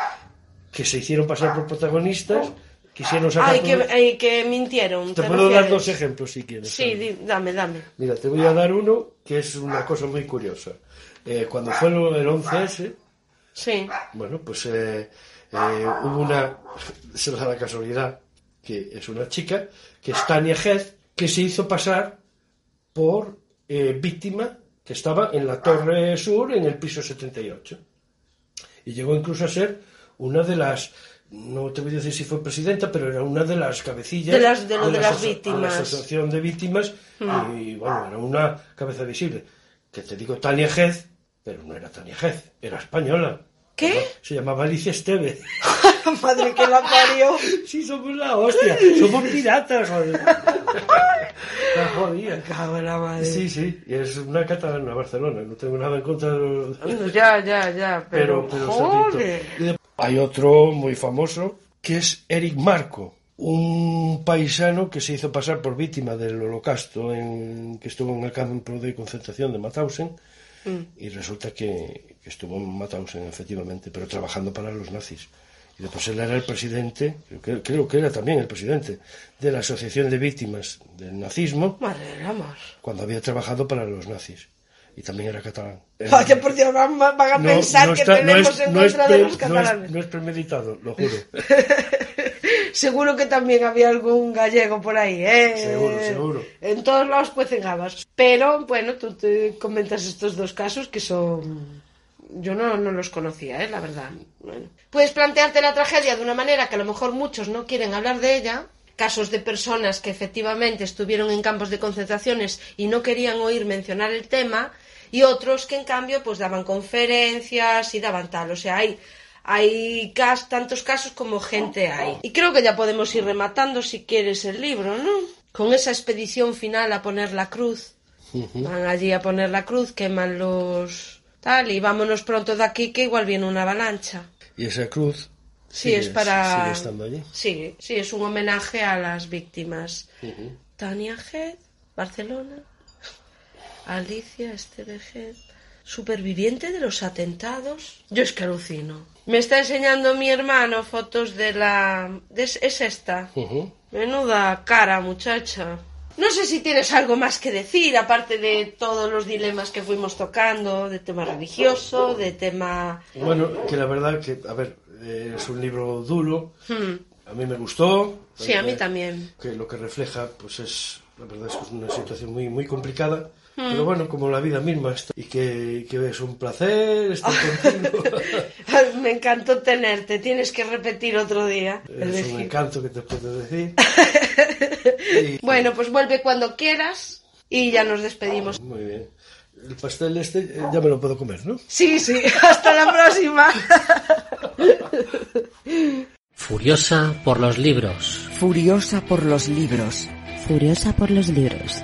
[0.72, 2.52] que se hicieron pasar por protagonistas,
[2.94, 3.54] quisieron sacar...
[3.56, 5.14] Ay, que, provecho- ay, que mintieron.
[5.14, 6.70] te ¿te puedo dar dos ejemplos si quieres.
[6.70, 7.82] Sí, di- dame, dame.
[7.98, 10.72] Mira, te voy a dar uno que es una cosa muy curiosa.
[11.26, 12.94] Eh, cuando fue el 11S,
[13.54, 13.88] Sí.
[14.14, 15.10] bueno, pues eh,
[15.52, 16.58] eh, hubo una,
[17.14, 18.20] se da la casualidad,
[18.64, 19.68] que es una chica,
[20.02, 20.82] que es Tania Head,
[21.16, 22.18] que se hizo pasar
[22.94, 27.78] por víctima que estaba en la Torre Sur, en el piso 78.
[28.86, 29.80] Y llegó incluso a ser
[30.22, 30.92] una de las,
[31.32, 34.42] no te voy a decir si fue presidenta, pero era una de las cabecillas De
[34.42, 35.60] las- de lo de la las víctimas.
[35.60, 35.62] Mm.
[35.64, 36.94] la asociación de víctimas
[37.56, 39.44] y bueno, era una cabeza visible.
[39.92, 40.96] Que te digo Tania Head,
[41.44, 43.42] pero no era Tania Head, era española.
[43.76, 44.06] ¿Qué?
[44.22, 45.40] Se llamaba Alicia Esteve.
[46.22, 47.36] Madre que la parió.
[47.66, 48.78] Sí, somos la hostia.
[49.00, 50.20] Somos piratas, joder.
[51.76, 52.42] La jodía.
[52.44, 53.26] Cago en la madre.
[53.26, 53.82] Sí, sí.
[53.88, 55.42] Y es una catalana Barcelona.
[55.42, 56.78] No tengo nada en contra de los...
[57.14, 58.06] Ya, ya, ya.
[58.10, 59.42] Pero, Pero, pero joder.
[60.04, 65.76] Hay otro muy famoso que es Eric Marco, un paisano que se hizo pasar por
[65.76, 70.10] víctima del holocausto, en, que estuvo en el campo de concentración de Mauthausen,
[70.98, 75.30] y resulta que, que estuvo en Mauthausen, efectivamente, pero trabajando para los nazis.
[75.78, 78.98] Y después él era el presidente, creo que, creo que era también el presidente
[79.40, 82.18] de la Asociación de Víctimas del Nazismo, Madre
[82.82, 84.48] cuando había trabajado para los nazis.
[84.96, 85.82] Y también era catalán.
[86.12, 88.84] Vaya, por Dios, van, a No, pensar no que está- no tenemos es- en no
[88.84, 89.92] es contra de los no es- catalanes.
[89.92, 91.16] No es, premeditado, lo juro.
[92.74, 95.54] Seguro que también había algún gallego por ahí, ¿eh?
[95.58, 96.46] Seguro, seguro.
[96.62, 98.08] En todos lados cuecen habas.
[98.16, 101.82] Pero, bueno, tú te comentas estos dos casos que son...
[102.34, 103.70] Yo no, no los conocía, ¿eh?
[103.70, 104.10] La verdad.
[104.40, 104.68] Bueno.
[104.90, 108.20] Puedes plantearte la tragedia de una manera que a lo mejor muchos no quieren hablar
[108.22, 108.68] de ella.
[108.96, 114.12] Casos de personas que efectivamente estuvieron en campos de concentraciones y no querían oír mencionar
[114.12, 114.72] el tema.
[115.12, 118.52] Y otros que, en cambio, pues daban conferencias y daban tal.
[118.52, 118.98] O sea, hay
[119.44, 122.18] hay cas- tantos casos como gente hay.
[122.22, 125.10] Y creo que ya podemos ir rematando si quieres el libro, ¿no?
[125.52, 127.94] Con esa expedición final a poner la cruz.
[128.34, 133.04] Van allí a poner la cruz, queman los tal y vámonos pronto de aquí que
[133.04, 134.24] igual viene una avalancha.
[134.56, 135.30] Y esa cruz
[135.70, 136.62] Sí, es para...
[136.64, 137.24] sigue estando allí.
[137.34, 140.08] Sí, sí, es un homenaje a las víctimas.
[140.78, 141.56] Tania Head,
[141.96, 142.58] Barcelona.
[143.86, 145.36] Alicia Esteve Head.
[145.84, 148.04] Superviviente de los atentados.
[148.10, 149.06] Yo es que alucino.
[149.26, 152.20] Me está enseñando mi hermano fotos de la...
[152.30, 153.30] de- Es esta.
[153.36, 153.72] Ujú.
[153.92, 155.80] Menuda cara, muchacha.
[156.18, 160.18] No sé si tienes algo más que decir, aparte de todos los dilemas que fuimos
[160.18, 163.04] tocando, de tema religioso, de tema...
[163.16, 166.54] Bueno, que la verdad que, a ver, eh, es un libro duro.
[167.26, 168.06] A mí me gustó.
[168.38, 168.44] Hmm.
[168.44, 169.34] Sí, a mí también.
[169.42, 172.68] Que lo que refleja, pues es, la verdad es que es una situación muy, muy
[172.68, 173.30] complicada.
[173.56, 174.94] Pero bueno, como la vida misma.
[174.94, 177.32] esto- Y que, que es un placer estar
[177.62, 178.04] contigo.
[179.02, 181.82] Me encantó tenerte, tienes que repetir otro día.
[181.90, 183.74] es un encanto que te puedo decir.
[185.14, 188.60] Y- Bueno, pues vuelve cuando quieras y ya nos despedimos.
[188.62, 189.08] Muy bien.
[189.68, 191.60] El pastel este eh, ya me lo puedo comer, ¿no?
[191.68, 193.50] Sí, sí, hasta la próxima.
[196.34, 198.28] Furiosa por los libros.
[198.40, 200.08] Furiosa por los libros.
[200.48, 201.84] Furiosa por los libros.